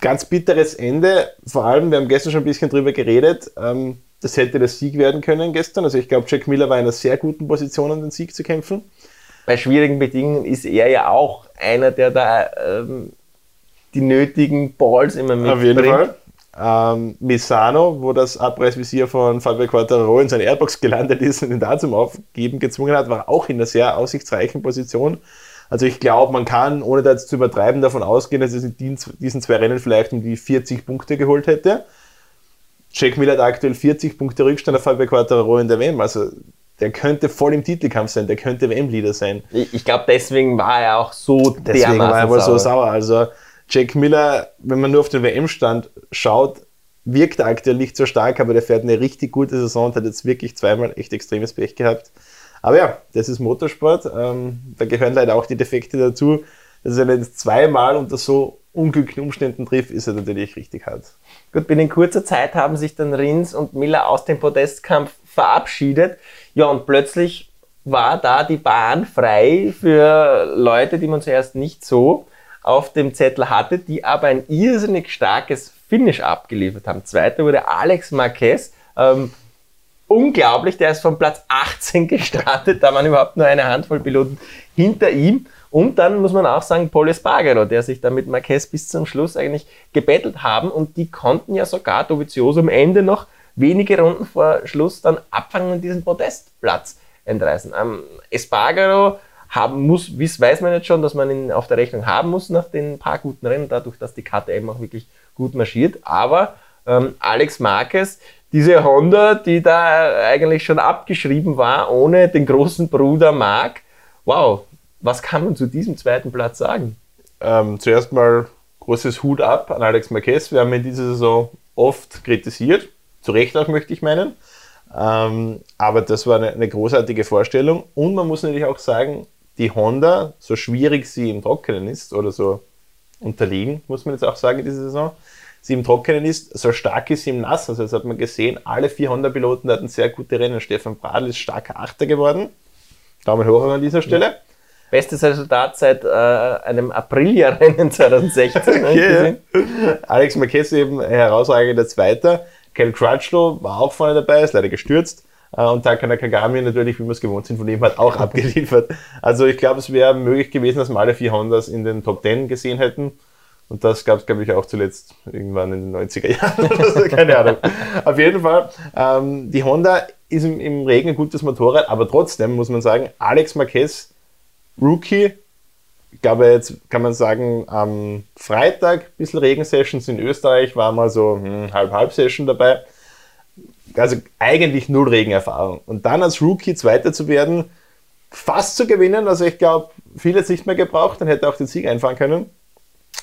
Ganz 0.00 0.24
bitteres 0.24 0.74
Ende, 0.74 1.30
vor 1.46 1.64
allem, 1.64 1.90
wir 1.90 1.98
haben 1.98 2.08
gestern 2.08 2.32
schon 2.32 2.42
ein 2.42 2.44
bisschen 2.44 2.70
drüber 2.70 2.92
geredet. 2.92 3.50
Ähm, 3.56 3.98
das 4.20 4.36
hätte 4.36 4.58
der 4.58 4.68
Sieg 4.68 4.96
werden 4.98 5.20
können 5.20 5.52
gestern. 5.52 5.84
Also 5.84 5.98
ich 5.98 6.08
glaube, 6.08 6.26
Jack 6.28 6.46
Miller 6.46 6.68
war 6.68 6.78
in 6.78 6.84
einer 6.84 6.92
sehr 6.92 7.16
guten 7.16 7.46
Position, 7.48 7.90
um 7.90 8.00
den 8.00 8.10
Sieg 8.10 8.34
zu 8.34 8.42
kämpfen. 8.42 8.82
Bei 9.46 9.56
schwierigen 9.56 9.98
Bedingungen 9.98 10.44
ist 10.44 10.64
er 10.64 10.88
ja 10.88 11.08
auch 11.08 11.46
einer, 11.58 11.90
der 11.90 12.10
da 12.12 12.48
ähm, 12.64 13.12
die 13.94 14.00
nötigen 14.00 14.74
Balls 14.76 15.16
immer 15.16 15.34
mitbringt. 15.34 15.58
Auf 15.58 15.64
jeden 15.64 15.84
Fall. 15.84 16.14
Ähm, 16.58 17.16
Misano, 17.18 18.00
wo 18.00 18.12
das 18.12 18.36
Abreißvisier 18.36 19.08
von 19.08 19.40
Fabio 19.40 19.66
Quattaro 19.66 20.20
in 20.20 20.28
seine 20.28 20.44
Airbox 20.44 20.80
gelandet 20.80 21.22
ist 21.22 21.42
und 21.42 21.50
ihn 21.50 21.60
da 21.60 21.78
zum 21.78 21.94
Aufgeben 21.94 22.58
gezwungen 22.58 22.94
hat, 22.94 23.08
war 23.08 23.28
auch 23.28 23.48
in 23.48 23.56
einer 23.56 23.66
sehr 23.66 23.96
aussichtsreichen 23.96 24.62
Position. 24.62 25.18
Also 25.72 25.86
ich 25.86 26.00
glaube, 26.00 26.34
man 26.34 26.44
kann, 26.44 26.82
ohne 26.82 27.02
da 27.02 27.12
jetzt 27.12 27.28
zu 27.28 27.36
übertreiben, 27.36 27.80
davon 27.80 28.02
ausgehen, 28.02 28.42
dass 28.42 28.52
er 28.52 28.62
in 28.62 28.76
diesen 28.76 29.40
zwei 29.40 29.56
Rennen 29.56 29.78
vielleicht 29.78 30.12
um 30.12 30.22
die 30.22 30.36
40 30.36 30.84
Punkte 30.84 31.16
geholt 31.16 31.46
hätte. 31.46 31.86
Jack 32.92 33.16
Miller 33.16 33.32
hat 33.32 33.40
aktuell 33.40 33.72
40 33.72 34.18
Punkte 34.18 34.44
Rückstand 34.44 34.76
auf 34.76 34.82
Fabio 34.82 35.06
Quattararo 35.06 35.56
in 35.56 35.68
der 35.68 35.78
WM. 35.78 35.98
Also 36.02 36.26
der 36.78 36.90
könnte 36.90 37.30
voll 37.30 37.54
im 37.54 37.64
Titelkampf 37.64 38.10
sein, 38.10 38.26
der 38.26 38.36
könnte 38.36 38.68
WM-Leader 38.68 39.14
sein. 39.14 39.44
Ich, 39.50 39.72
ich 39.72 39.82
glaube, 39.82 40.04
deswegen 40.06 40.58
war 40.58 40.82
er 40.82 40.98
auch 40.98 41.14
so 41.14 41.56
Deswegen 41.58 41.98
war 41.98 42.18
er 42.18 42.28
wohl 42.28 42.42
so 42.42 42.58
sauer. 42.58 42.90
Also 42.90 43.28
Jack 43.66 43.94
Miller, 43.94 44.48
wenn 44.58 44.78
man 44.78 44.90
nur 44.90 45.00
auf 45.00 45.08
den 45.08 45.22
WM-Stand 45.22 45.88
schaut, 46.10 46.60
wirkt 47.06 47.38
er 47.38 47.46
aktuell 47.46 47.76
nicht 47.76 47.96
so 47.96 48.04
stark, 48.04 48.40
aber 48.40 48.52
der 48.52 48.60
fährt 48.60 48.82
eine 48.82 49.00
richtig 49.00 49.32
gute 49.32 49.58
Saison 49.58 49.86
und 49.86 49.96
hat 49.96 50.04
jetzt 50.04 50.26
wirklich 50.26 50.54
zweimal 50.54 50.92
echt 50.96 51.14
extremes 51.14 51.54
Pech 51.54 51.76
gehabt. 51.76 52.10
Aber 52.62 52.76
ja, 52.76 52.98
das 53.12 53.28
ist 53.28 53.40
Motorsport. 53.40 54.06
Ähm, 54.06 54.74
da 54.78 54.84
gehören 54.86 55.14
leider 55.14 55.34
auch 55.34 55.46
die 55.46 55.56
Defekte 55.56 55.98
dazu. 55.98 56.44
Dass 56.84 56.96
er 56.96 57.06
jetzt 57.14 57.38
zweimal 57.38 57.96
unter 57.96 58.16
so 58.16 58.58
unglücklichen 58.72 59.22
Umständen 59.22 59.66
trifft, 59.66 59.90
ist 59.90 60.06
er 60.06 60.14
natürlich 60.14 60.56
richtig 60.56 60.86
hart. 60.86 61.04
Gut, 61.52 61.66
binnen 61.66 61.88
kurzer 61.88 62.24
Zeit 62.24 62.54
haben 62.54 62.76
sich 62.76 62.94
dann 62.94 63.14
Rins 63.14 63.54
und 63.54 63.74
Miller 63.74 64.08
aus 64.08 64.24
dem 64.24 64.40
Podestkampf 64.40 65.12
verabschiedet. 65.24 66.18
Ja, 66.54 66.66
und 66.66 66.86
plötzlich 66.86 67.52
war 67.84 68.18
da 68.18 68.44
die 68.44 68.56
Bahn 68.56 69.04
frei 69.06 69.74
für 69.78 70.52
Leute, 70.56 70.98
die 70.98 71.08
man 71.08 71.20
zuerst 71.20 71.54
nicht 71.54 71.84
so 71.84 72.26
auf 72.62 72.92
dem 72.92 73.12
Zettel 73.12 73.50
hatte, 73.50 73.78
die 73.78 74.04
aber 74.04 74.28
ein 74.28 74.44
irrsinnig 74.48 75.12
starkes 75.12 75.72
Finish 75.88 76.20
abgeliefert 76.20 76.86
haben. 76.86 77.04
Zweiter 77.04 77.44
wurde 77.44 77.68
Alex 77.68 78.12
Marquez. 78.12 78.72
Ähm, 78.96 79.32
unglaublich, 80.12 80.76
der 80.76 80.90
ist 80.90 81.00
von 81.00 81.18
Platz 81.18 81.44
18 81.48 82.08
gestartet, 82.08 82.82
da 82.82 82.94
waren 82.94 83.06
überhaupt 83.06 83.36
nur 83.36 83.46
eine 83.46 83.64
Handvoll 83.64 84.00
Piloten 84.00 84.38
hinter 84.76 85.10
ihm. 85.10 85.46
Und 85.70 85.98
dann 85.98 86.20
muss 86.20 86.32
man 86.32 86.44
auch 86.44 86.60
sagen, 86.60 86.90
Paul 86.90 87.08
Espargaro, 87.08 87.64
der 87.64 87.82
sich 87.82 88.02
da 88.02 88.10
mit 88.10 88.26
Marquez 88.26 88.66
bis 88.66 88.88
zum 88.88 89.06
Schluss 89.06 89.38
eigentlich 89.38 89.66
gebettelt 89.94 90.42
haben 90.42 90.70
und 90.70 90.98
die 90.98 91.10
konnten 91.10 91.54
ja 91.54 91.64
sogar 91.64 92.04
Dovizioso 92.04 92.60
am 92.60 92.68
Ende 92.68 93.02
noch 93.02 93.26
wenige 93.56 93.98
Runden 93.98 94.26
vor 94.26 94.60
Schluss 94.64 95.00
dann 95.00 95.18
abfangen 95.30 95.72
und 95.72 95.80
diesen 95.80 96.04
Podestplatz 96.04 96.98
entreißen. 97.24 97.72
Ähm, 97.80 98.02
Espargaro 98.30 99.18
haben 99.48 99.86
muss, 99.86 100.18
wie 100.18 100.28
weiß 100.28 100.60
man 100.60 100.72
jetzt 100.72 100.86
schon, 100.86 101.02
dass 101.02 101.14
man 101.14 101.30
ihn 101.30 101.52
auf 101.52 101.68
der 101.68 101.76
Rechnung 101.76 102.06
haben 102.06 102.30
muss 102.30 102.50
nach 102.50 102.64
den 102.64 102.98
paar 102.98 103.18
guten 103.18 103.46
Rennen, 103.46 103.68
dadurch, 103.68 103.98
dass 103.98 104.14
die 104.14 104.24
KTM 104.24 104.68
auch 104.68 104.80
wirklich 104.80 105.06
gut 105.34 105.54
marschiert. 105.54 105.98
Aber 106.02 106.54
ähm, 106.86 107.14
Alex 107.18 107.60
Marquez, 107.60 108.18
diese 108.52 108.84
Honda, 108.84 109.34
die 109.34 109.62
da 109.62 110.26
eigentlich 110.26 110.64
schon 110.64 110.78
abgeschrieben 110.78 111.56
war, 111.56 111.90
ohne 111.90 112.28
den 112.28 112.46
großen 112.46 112.88
Bruder 112.88 113.32
Mark, 113.32 113.80
wow, 114.24 114.62
was 115.00 115.22
kann 115.22 115.44
man 115.44 115.56
zu 115.56 115.66
diesem 115.66 115.96
zweiten 115.96 116.30
Platz 116.30 116.58
sagen? 116.58 116.96
Ähm, 117.40 117.80
zuerst 117.80 118.12
mal 118.12 118.46
großes 118.80 119.22
Hut 119.22 119.40
ab 119.40 119.70
an 119.70 119.82
Alex 119.82 120.10
Marquez. 120.10 120.52
Wir 120.52 120.60
haben 120.60 120.72
ihn 120.72 120.82
diese 120.82 121.12
Saison 121.12 121.48
oft 121.74 122.24
kritisiert, 122.24 122.88
zu 123.22 123.32
Recht 123.32 123.56
auch 123.56 123.68
möchte 123.68 123.92
ich 123.92 124.02
meinen. 124.02 124.36
Ähm, 124.94 125.60
aber 125.78 126.02
das 126.02 126.26
war 126.26 126.36
eine, 126.36 126.50
eine, 126.52 126.68
großartige 126.68 127.24
Vorstellung. 127.24 127.84
Und 127.94 128.14
man 128.14 128.28
muss 128.28 128.42
natürlich 128.42 128.66
auch 128.66 128.78
sagen, 128.78 129.26
die 129.58 129.70
Honda, 129.70 130.34
so 130.38 130.56
schwierig 130.56 131.06
sie 131.06 131.30
im 131.30 131.42
Trockenen 131.42 131.88
ist 131.88 132.12
oder 132.12 132.30
so 132.30 132.62
unterlegen, 133.20 133.82
muss 133.88 134.04
man 134.04 134.14
jetzt 134.14 134.24
auch 134.24 134.36
sagen, 134.36 134.64
diese 134.64 134.84
Saison, 134.84 135.12
sie 135.62 135.72
im 135.72 135.84
Trockenen 135.84 136.26
ist, 136.26 136.58
so 136.58 136.72
stark 136.72 137.08
ist 137.08 137.24
sie 137.24 137.30
im 137.30 137.40
Nass. 137.40 137.70
Also 137.70 137.82
das 137.82 137.94
hat 137.94 138.04
man 138.04 138.18
gesehen, 138.18 138.60
alle 138.64 138.90
vier 138.90 139.08
Honda-Piloten 139.08 139.70
hatten 139.70 139.88
sehr 139.88 140.10
gute 140.10 140.38
Rennen. 140.38 140.60
Stefan 140.60 140.98
Bradl 140.98 141.28
ist 141.28 141.38
starker 141.38 141.80
Achter 141.80 142.04
geworden. 142.04 142.50
Daumen 143.24 143.48
hoch 143.48 143.62
an 143.62 143.80
dieser 143.80 144.02
Stelle. 144.02 144.26
Ja 144.26 144.34
bestes 144.92 145.24
Resultat 145.24 145.78
seit 145.78 146.04
äh, 146.04 146.08
einem 146.08 146.92
Aprilia-Rennen 146.92 147.90
2016. 147.90 148.62
okay, 148.84 149.36
ja. 149.54 149.98
Alex 150.06 150.36
Marquez 150.36 150.70
eben 150.72 151.00
herausragender 151.00 151.88
Zweiter. 151.88 152.44
Kel 152.74 152.92
Crutchlow 152.92 153.62
war 153.62 153.80
auch 153.80 153.92
vorne 153.92 154.12
dabei, 154.12 154.42
ist 154.42 154.52
leider 154.52 154.68
gestürzt. 154.68 155.24
Äh, 155.56 155.64
und 155.64 155.82
Takana 155.82 156.18
Kagami 156.18 156.60
natürlich, 156.60 157.00
wie 157.00 157.04
wir 157.04 157.12
es 157.12 157.22
gewohnt 157.22 157.46
sind, 157.46 157.56
von 157.56 157.66
ihm 157.68 157.80
hat 157.80 157.98
auch 157.98 158.16
abgeliefert. 158.20 158.90
Also 159.22 159.46
ich 159.46 159.56
glaube, 159.56 159.80
es 159.80 159.90
wäre 159.90 160.14
möglich 160.14 160.50
gewesen, 160.50 160.78
dass 160.78 160.90
wir 160.90 161.00
alle 161.00 161.14
vier 161.14 161.32
Hondas 161.32 161.68
in 161.68 161.84
den 161.84 162.04
Top 162.04 162.22
10 162.22 162.48
gesehen 162.48 162.76
hätten. 162.76 163.12
Und 163.68 163.84
das 163.84 164.04
gab 164.04 164.18
es, 164.18 164.26
glaube 164.26 164.42
ich, 164.42 164.52
auch 164.52 164.66
zuletzt 164.66 165.14
irgendwann 165.24 165.72
in 165.72 165.92
den 165.92 166.08
90er 166.08 166.28
Jahren. 166.30 167.08
Keine 167.08 167.38
Ahnung. 167.38 167.56
Auf 168.04 168.18
jeden 168.18 168.42
Fall, 168.42 168.70
ähm, 168.94 169.50
die 169.50 169.62
Honda 169.62 170.06
ist 170.28 170.44
im, 170.44 170.60
im 170.60 170.84
Regen 170.84 171.10
ein 171.10 171.16
gutes 171.16 171.42
Motorrad, 171.42 171.88
aber 171.88 172.06
trotzdem 172.08 172.54
muss 172.54 172.68
man 172.68 172.82
sagen, 172.82 173.08
Alex 173.18 173.54
Marquez 173.54 174.10
Rookie. 174.80 175.32
Ich 176.10 176.20
glaube, 176.20 176.46
jetzt 176.46 176.74
kann 176.90 177.00
man 177.02 177.14
sagen, 177.14 177.64
am 177.68 178.24
Freitag 178.36 179.00
ein 179.00 179.12
bisschen 179.16 179.40
Regensessions 179.40 180.08
in 180.08 180.20
Österreich, 180.20 180.76
war 180.76 180.92
mal 180.92 181.08
so 181.08 181.40
hm, 181.42 181.72
halb-halb-Session 181.72 182.46
dabei. 182.46 182.82
Also 183.96 184.16
eigentlich 184.38 184.88
null 184.88 185.08
Regenerfahrung. 185.08 185.80
Und 185.86 186.04
dann 186.04 186.22
als 186.22 186.40
Rookie 186.42 186.74
Zweiter 186.74 187.12
zu 187.12 187.28
werden, 187.28 187.70
fast 188.30 188.76
zu 188.76 188.86
gewinnen, 188.86 189.28
also 189.28 189.44
ich 189.44 189.58
glaube, 189.58 189.90
viele 190.16 190.40
es 190.40 190.48
nicht 190.48 190.66
mehr 190.66 190.74
gebraucht, 190.74 191.20
dann 191.20 191.28
hätte 191.28 191.46
er 191.46 191.50
auch 191.50 191.56
den 191.56 191.66
Sieg 191.66 191.86
einfahren 191.86 192.16
können. 192.16 192.50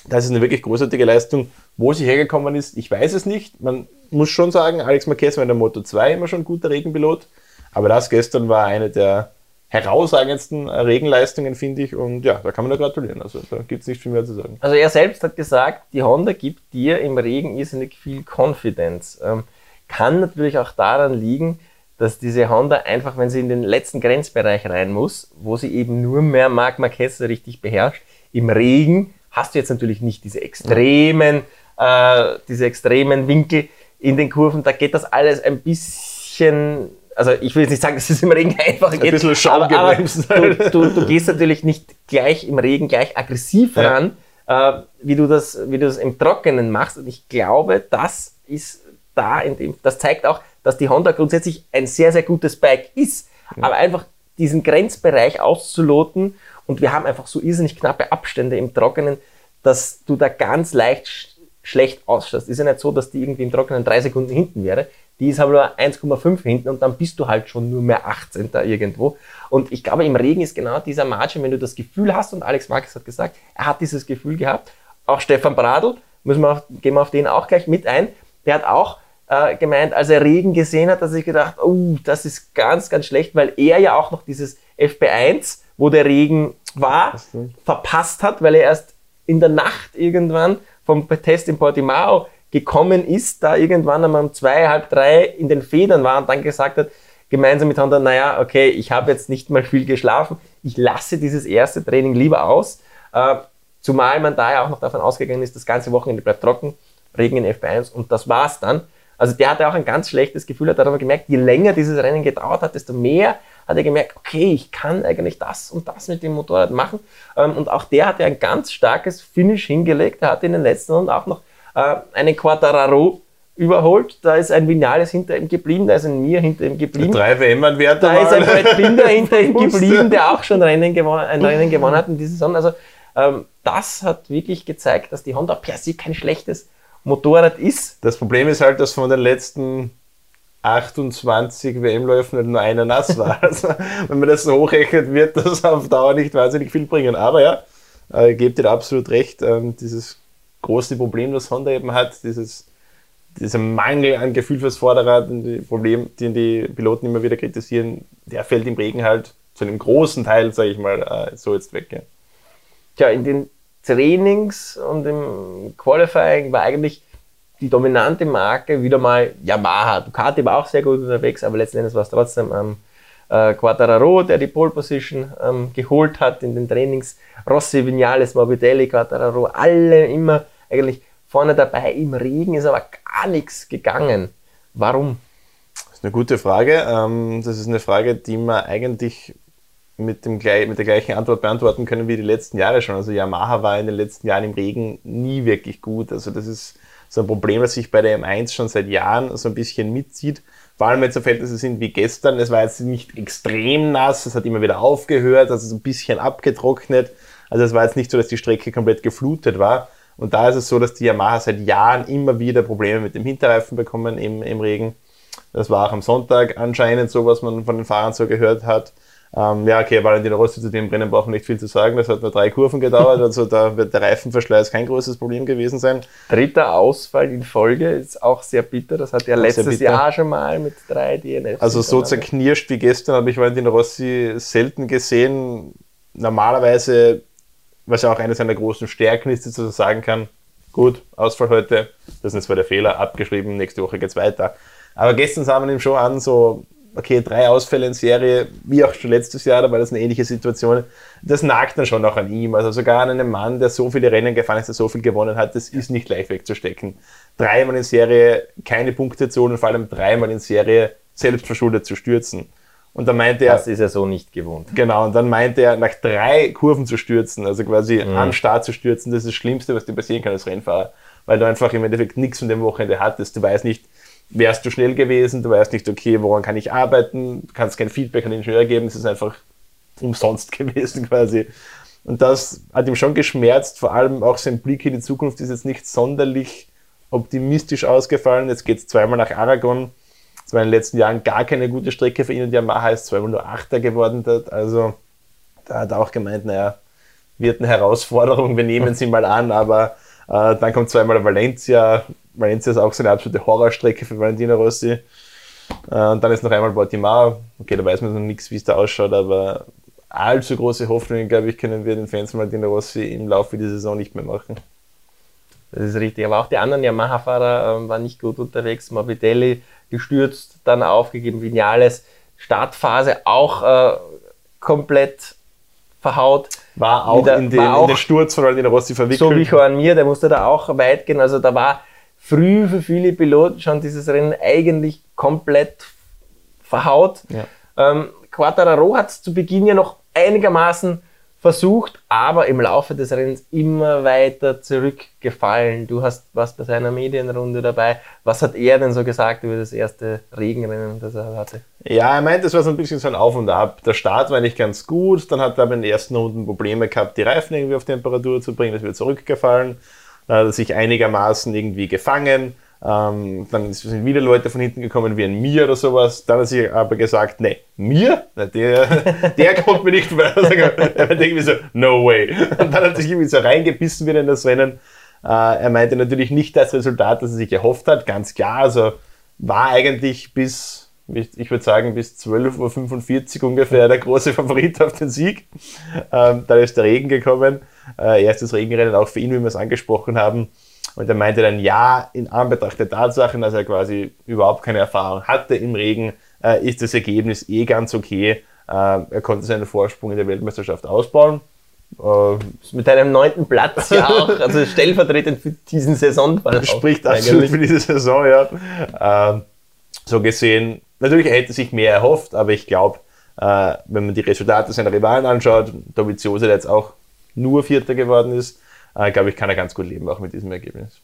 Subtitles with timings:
[0.08, 1.50] Das ist eine wirklich großartige Leistung.
[1.76, 3.60] Wo sie hergekommen ist, ich weiß es nicht.
[3.60, 6.70] Man muss schon sagen, Alex Marquez war in der Moto 2 immer schon ein guter
[6.70, 7.26] Regenpilot.
[7.72, 9.32] Aber das gestern war eine der
[9.68, 11.94] herausragendsten Regenleistungen, finde ich.
[11.94, 13.22] Und ja, da kann man nur gratulieren.
[13.22, 14.56] Also da gibt es nicht viel mehr zu sagen.
[14.60, 19.20] Also er selbst hat gesagt, die Honda gibt dir im Regen irrsinnig viel Confidence.
[19.22, 19.44] Ähm,
[19.86, 21.60] kann natürlich auch daran liegen,
[21.98, 26.02] dass diese Honda einfach, wenn sie in den letzten Grenzbereich rein muss, wo sie eben
[26.02, 31.42] nur mehr Marc Marquez richtig beherrscht, im Regen hast du jetzt natürlich nicht diese extremen,
[31.78, 33.68] äh, diese extremen Winkel
[33.98, 34.62] in den Kurven.
[34.62, 38.32] Da geht das alles ein bisschen also ich will jetzt nicht sagen, dass es im
[38.32, 39.08] Regen einfacher geht.
[39.08, 43.16] Ein bisschen Schaum aber, aber du, du, du, gehst natürlich nicht gleich im Regen gleich
[43.16, 43.90] aggressiv ja.
[43.90, 46.96] ran, äh, wie, du das, wie du das im Trockenen machst.
[46.96, 48.82] Und ich glaube, das ist
[49.14, 52.90] da in dem, das zeigt auch, dass die Honda grundsätzlich ein sehr, sehr gutes Bike
[52.94, 53.28] ist.
[53.56, 53.64] Ja.
[53.64, 54.06] Aber einfach
[54.38, 56.34] diesen Grenzbereich auszuloten
[56.70, 59.18] und wir haben einfach so irrsinnig knappe Abstände im Trockenen,
[59.62, 61.26] dass du da ganz leicht sch
[61.62, 62.48] schlecht ausschaust.
[62.48, 64.86] Ist ja nicht so, dass die irgendwie im Trockenen drei Sekunden hinten wäre
[65.20, 68.50] die ist aber nur 1,5 hinten und dann bist du halt schon nur mehr 18
[68.50, 69.18] da irgendwo.
[69.50, 72.42] Und ich glaube, im Regen ist genau dieser Margin, wenn du das Gefühl hast, und
[72.42, 74.72] Alex Marquez hat gesagt, er hat dieses Gefühl gehabt,
[75.04, 78.08] auch Stefan Bradl, müssen wir auf, gehen wir auf den auch gleich mit ein,
[78.46, 78.96] der hat auch
[79.26, 83.04] äh, gemeint, als er Regen gesehen hat, dass ich gedacht, oh, das ist ganz, ganz
[83.04, 87.14] schlecht, weil er ja auch noch dieses FP1, wo der Regen war,
[87.64, 88.94] verpasst hat, weil er erst
[89.24, 94.68] in der Nacht irgendwann vom Test in Portimao gekommen ist, da irgendwann einmal um zwei,
[94.68, 96.90] halb drei in den Federn war und dann gesagt hat,
[97.30, 101.46] gemeinsam mit Honda, naja, okay, ich habe jetzt nicht mal viel geschlafen, ich lasse dieses
[101.46, 102.80] erste Training lieber aus.
[103.14, 103.36] Äh,
[103.80, 106.74] zumal man da ja auch noch davon ausgegangen ist, das ganze Wochenende bleibt trocken,
[107.16, 108.82] Regen in F1 und das war's dann.
[109.16, 112.22] Also der hatte auch ein ganz schlechtes Gefühl, hat aber gemerkt, je länger dieses Rennen
[112.22, 116.22] gedauert hat, desto mehr hat er gemerkt, okay, ich kann eigentlich das und das mit
[116.22, 117.00] dem Motorrad machen.
[117.36, 120.22] Ähm, und auch der hatte ein ganz starkes Finish hingelegt.
[120.22, 121.42] Er hatte in den letzten Runden auch noch
[121.74, 123.20] äh, einen Quattararo
[123.56, 124.18] überholt.
[124.22, 127.12] Da ist ein Vinales hinter ihm geblieben, da ist ein Mir hinter ihm geblieben.
[127.12, 128.12] Drei WM-Anwärter.
[128.12, 131.70] Da ist ein Brett Binder hinter ihm geblieben, der auch schon Rennen gewonnen, ein Rennen
[131.70, 132.56] gewonnen hat in dieser Saison.
[132.56, 132.72] Also
[133.14, 136.68] ähm, das hat wirklich gezeigt, dass die Honda per se kein schlechtes
[137.04, 137.98] Motorrad ist.
[138.02, 139.90] Das Problem ist halt, dass von den letzten
[140.62, 143.42] 28 WM-Läufen halt nur einer nass war.
[143.42, 143.68] Also,
[144.08, 147.16] wenn man das so hochrechnet, wird das auf Dauer nicht wahnsinnig viel bringen.
[147.16, 147.62] Aber ja,
[148.12, 150.18] äh, gebt ihr absolut recht, ähm, dieses
[150.62, 152.66] große Problem, das Honda eben hat, dieses,
[153.38, 158.04] dieser Mangel an Gefühl fürs Vorderrad und die Problem, den die Piloten immer wieder kritisieren,
[158.26, 161.72] der fällt im Regen halt zu einem großen Teil, sage ich mal, äh, so jetzt
[161.72, 161.88] weg.
[161.90, 162.00] Ja.
[162.96, 163.50] Tja, in den
[163.82, 167.02] Trainings und im Qualifying war eigentlich
[167.60, 170.00] die dominante Marke wieder mal Yamaha.
[170.00, 172.76] Ducati war auch sehr gut unterwegs, aber letzten Endes war es trotzdem ähm,
[173.28, 177.16] äh, Quattararo, der die Pole Position ähm, geholt hat in den Trainings,
[177.48, 181.92] Rossi, Vinales, Morbidelli, Quattararo, alle immer eigentlich vorne dabei.
[181.92, 184.30] Im Regen ist aber gar nichts gegangen.
[184.74, 185.18] Warum?
[185.74, 186.84] Das ist eine gute Frage.
[186.88, 189.34] Ähm, das ist eine Frage, die man eigentlich
[190.00, 192.96] mit, dem, mit der gleichen Antwort beantworten können wie die letzten Jahre schon.
[192.96, 196.10] Also Yamaha war in den letzten Jahren im Regen nie wirklich gut.
[196.10, 196.79] Also das ist
[197.10, 200.42] so ein Problem, das sich bei der M1 schon seit Jahren so ein bisschen mitzieht.
[200.78, 202.38] Vor allem, wenn es so Verhältnisse sind wie gestern.
[202.38, 206.20] Es war jetzt nicht extrem nass, es hat immer wieder aufgehört, also so ein bisschen
[206.20, 207.10] abgetrocknet.
[207.50, 209.88] Also es war jetzt nicht so, dass die Strecke komplett geflutet war.
[210.16, 213.24] Und da ist es so, dass die Yamaha seit Jahren immer wieder Probleme mit dem
[213.24, 214.94] Hinterreifen bekommen im, im Regen.
[215.52, 218.92] Das war auch am Sonntag anscheinend so, was man von den Fahrern so gehört hat.
[219.32, 221.96] Ähm, ja, okay, Valentino Rossi zu dem Rennen brauchen nicht viel zu sagen.
[221.96, 225.78] Das hat nur drei Kurven gedauert, also da wird der Reifenverschleiß kein großes Problem gewesen
[225.78, 226.00] sein.
[226.28, 228.98] Dritter Ausfall in Folge ist auch sehr bitter.
[228.98, 231.60] Das hat er letztes Jahr schon mal mit drei DNFs.
[231.60, 235.74] Also so zerknirscht wie gestern habe ich Valentino Rossi selten gesehen.
[236.12, 237.22] Normalerweise,
[237.86, 240.28] was ja auch eine seiner großen Stärken ist, dass er sagen kann,
[240.72, 244.54] gut, Ausfall heute, das ist jetzt zwar der Fehler, abgeschrieben, nächste Woche geht's weiter.
[244.96, 248.94] Aber gestern sah man ihm schon an, so okay, drei Ausfälle in Serie, wie auch
[248.94, 250.84] schon letztes Jahr, da war das eine ähnliche Situation.
[251.22, 252.54] Das nagt dann schon auch an ihm.
[252.54, 255.36] Also sogar an einem Mann, der so viele Rennen gefahren ist, der so viel gewonnen
[255.36, 256.98] hat, das ist nicht leicht wegzustecken.
[257.36, 261.96] Dreimal in Serie keine Punkte zu holen und vor allem dreimal in Serie selbstverschuldet zu
[261.96, 262.46] stürzen.
[262.92, 263.52] Und dann meinte er.
[263.52, 264.68] Das ist er so nicht gewohnt.
[264.74, 268.16] Genau, und dann meinte er, nach drei Kurven zu stürzen, also quasi mhm.
[268.16, 270.92] am Start zu stürzen, das ist das Schlimmste, was dir passieren kann als Rennfahrer.
[271.26, 273.36] Weil du einfach im Endeffekt nichts von dem Wochenende hattest.
[273.36, 273.84] Du weißt nicht,
[274.30, 277.90] wärst du schnell gewesen, du weißt nicht, okay, woran kann ich arbeiten, du kannst kein
[277.90, 279.36] Feedback an den Ingenieur geben, es ist einfach
[280.00, 281.46] umsonst gewesen quasi.
[282.04, 285.50] Und das hat ihm schon geschmerzt, vor allem auch sein Blick in die Zukunft ist
[285.50, 286.68] jetzt nicht sonderlich
[287.10, 288.48] optimistisch ausgefallen.
[288.48, 289.90] Jetzt geht es zweimal nach Aragon.
[290.46, 293.06] Es war in den letzten Jahren gar keine gute Strecke für ihn und Yamaha ist
[293.06, 294.52] zweimal nur Achter geworden dort.
[294.52, 294.94] Also
[295.66, 296.78] da hat er auch gemeint, naja,
[297.38, 299.96] wird eine Herausforderung, wir nehmen sie mal an, aber
[300.28, 302.04] äh, dann kommt zweimal Valencia,
[302.40, 304.98] Valencia ist auch so eine absolute Horrorstrecke für Valentino Rossi.
[305.90, 307.40] Äh, und dann ist noch einmal Baltimore.
[307.58, 309.66] Okay, da weiß man noch nichts, wie es da ausschaut, aber
[310.08, 313.68] allzu große Hoffnungen, glaube ich, können wir den Fans von Valentino Rossi im Laufe der
[313.68, 314.56] Saison nicht mehr machen.
[315.72, 318.90] Das ist richtig, aber auch die anderen Yamaha-Fahrer äh, waren nicht gut unterwegs.
[318.90, 322.04] Morbidelli gestürzt, dann aufgegeben, Vinales,
[322.36, 323.96] Startphase auch äh,
[324.58, 325.36] komplett
[326.00, 326.48] verhaut.
[326.74, 329.18] War auch, Wieder, in, den, war auch in den Sturz von Valentino Rossi verwickelt.
[329.18, 331.20] So wie Juan Mir, der musste da auch weit gehen.
[331.20, 331.82] Also da war
[332.30, 335.84] früh für viele Piloten schon dieses Rennen eigentlich komplett
[336.62, 337.22] verhaut.
[337.28, 337.46] Ja.
[337.76, 341.02] Ähm, Quattararo hat es zu Beginn ja noch einigermaßen
[341.40, 345.88] versucht, aber im Laufe des Rennens immer weiter zurückgefallen.
[345.88, 348.00] Du hast was bei seiner Medienrunde dabei.
[348.22, 351.62] Was hat er denn so gesagt über das erste Regenrennen, das er hatte?
[351.82, 353.82] Ja, er meint, es war so ein bisschen so ein Auf und Ab.
[353.82, 356.86] Der Start war nicht ganz gut, dann hat er aber in den ersten Runden Probleme
[356.86, 359.78] gehabt, die Reifen irgendwie auf Temperatur zu bringen, das wird zurückgefallen.
[360.30, 362.54] Er sich einigermaßen irgendwie gefangen.
[362.82, 366.24] Ähm, dann sind wieder Leute von hinten gekommen wie ein Mir oder sowas.
[366.24, 368.26] Dann hat er sich aber gesagt, nee, mir?
[368.36, 368.86] Der,
[369.36, 370.42] der kommt mir nicht weiter.
[370.96, 372.30] Er denkt irgendwie so, no way.
[372.30, 374.78] Und dann hat er sich irgendwie so reingebissen wieder in das Rennen.
[375.24, 378.60] Äh, er meinte natürlich nicht das Resultat, das er sich erhofft hat, ganz klar.
[378.60, 378.92] Also
[379.38, 385.10] war eigentlich bis, ich würde sagen, bis 12.45 Uhr ungefähr der große Favorit auf den
[385.10, 385.48] Sieg.
[386.12, 387.62] Ähm, dann ist der Regen gekommen.
[387.98, 390.48] Äh, erstes Regenrennen auch für ihn, wie wir es angesprochen haben.
[390.96, 395.22] Und er meinte dann, ja, in Anbetracht der Tatsachen, dass er quasi überhaupt keine Erfahrung
[395.24, 398.42] hatte im Regen, äh, ist das Ergebnis eh ganz okay.
[398.68, 401.40] Äh, er konnte seinen Vorsprung in der Weltmeisterschaft ausbauen.
[401.98, 402.36] Äh,
[402.72, 406.64] mit einem neunten Platz ja auch, also stellvertretend für diesen Saisonverlauf.
[406.64, 408.48] Spricht absolut für diese Saison, ja.
[409.00, 409.42] Ähm,
[410.04, 413.00] so gesehen, natürlich er hätte sich mehr erhofft, aber ich glaube,
[413.40, 416.92] äh, wenn man die Resultate seiner Rivalen anschaut, Dovizioso, der jetzt auch
[417.34, 418.60] nur Vierter geworden ist,
[418.94, 421.00] äh, glaube ich, kann er ganz gut leben, auch mit diesem Ergebnis.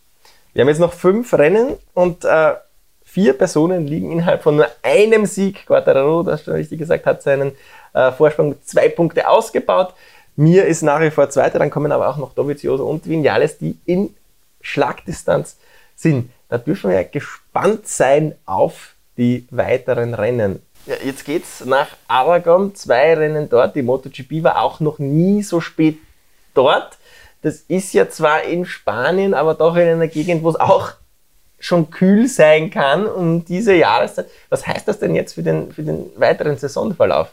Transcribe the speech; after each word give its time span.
Wir 0.53 0.63
haben 0.63 0.69
jetzt 0.69 0.81
noch 0.81 0.93
fünf 0.93 1.33
Rennen 1.35 1.75
und 1.95 2.25
äh, 2.25 2.55
vier 3.05 3.35
Personen 3.35 3.87
liegen 3.87 4.13
innerhalb 4.13 4.43
von 4.43 4.57
nur 4.57 4.69
einem 4.83 5.27
Sieg. 5.27 5.67
Quattararo, 5.67 6.23
das 6.23 6.45
schon 6.45 6.55
richtig 6.55 6.79
gesagt, 6.79 7.07
hat 7.07 7.23
seinen 7.23 7.53
äh, 7.95 8.13
Vorsprung 8.13 8.51
mit 8.51 8.67
zwei 8.67 8.89
Punkte 8.89 9.29
ausgebaut. 9.29 9.95
Mir 10.37 10.67
ist 10.67 10.83
nach 10.83 11.01
wie 11.01 11.11
vor 11.11 11.31
Zweiter, 11.31 11.59
dann 11.59 11.71
kommen 11.71 11.93
aber 11.93 12.09
auch 12.09 12.19
noch 12.19 12.35
Dovizioso 12.35 12.87
und 12.87 13.09
Vinales, 13.09 13.59
die 13.59 13.77
in 13.87 14.15
Schlagdistanz 14.61 15.57
sind. 15.95 16.31
Da 16.49 16.59
dürfen 16.59 16.91
wir 16.91 17.03
gespannt 17.05 17.89
sein 17.89 18.35
auf 18.45 18.95
die 19.17 19.47
weiteren 19.51 20.15
Rennen. 20.15 20.61
Ja, 20.87 20.95
jetzt 21.05 21.25
geht's 21.25 21.65
nach 21.65 21.89
Aragon, 22.07 22.75
zwei 22.75 23.15
Rennen 23.15 23.49
dort. 23.49 23.75
Die 23.75 23.83
MotoGP 23.83 24.45
war 24.45 24.63
auch 24.63 24.79
noch 24.79 24.99
nie 24.99 25.43
so 25.43 25.61
spät 25.61 25.99
dort. 26.57 26.99
Das 27.43 27.57
ist 27.69 27.93
ja 27.93 28.09
zwar 28.09 28.43
in 28.43 28.65
Spanien, 28.65 29.35
aber 29.35 29.55
doch 29.55 29.77
in 29.77 29.87
einer 29.87 30.09
Gegend, 30.09 30.43
wo 30.43 30.49
es 30.51 30.57
auch 30.57 30.93
schon 31.59 31.91
kühl 31.91 32.29
sein 32.29 32.71
kann 32.71 33.07
um 33.07 33.45
diese 33.45 33.75
Jahreszeit. 33.75 34.27
Was 34.51 34.67
heißt 34.67 34.87
das 34.89 34.99
denn 34.99 35.15
jetzt 35.15 35.35
für 35.35 35.43
den, 35.43 35.73
für 35.73 35.83
den 35.83 36.11
weiteren 36.17 36.57
Saisonverlauf? 36.57 37.29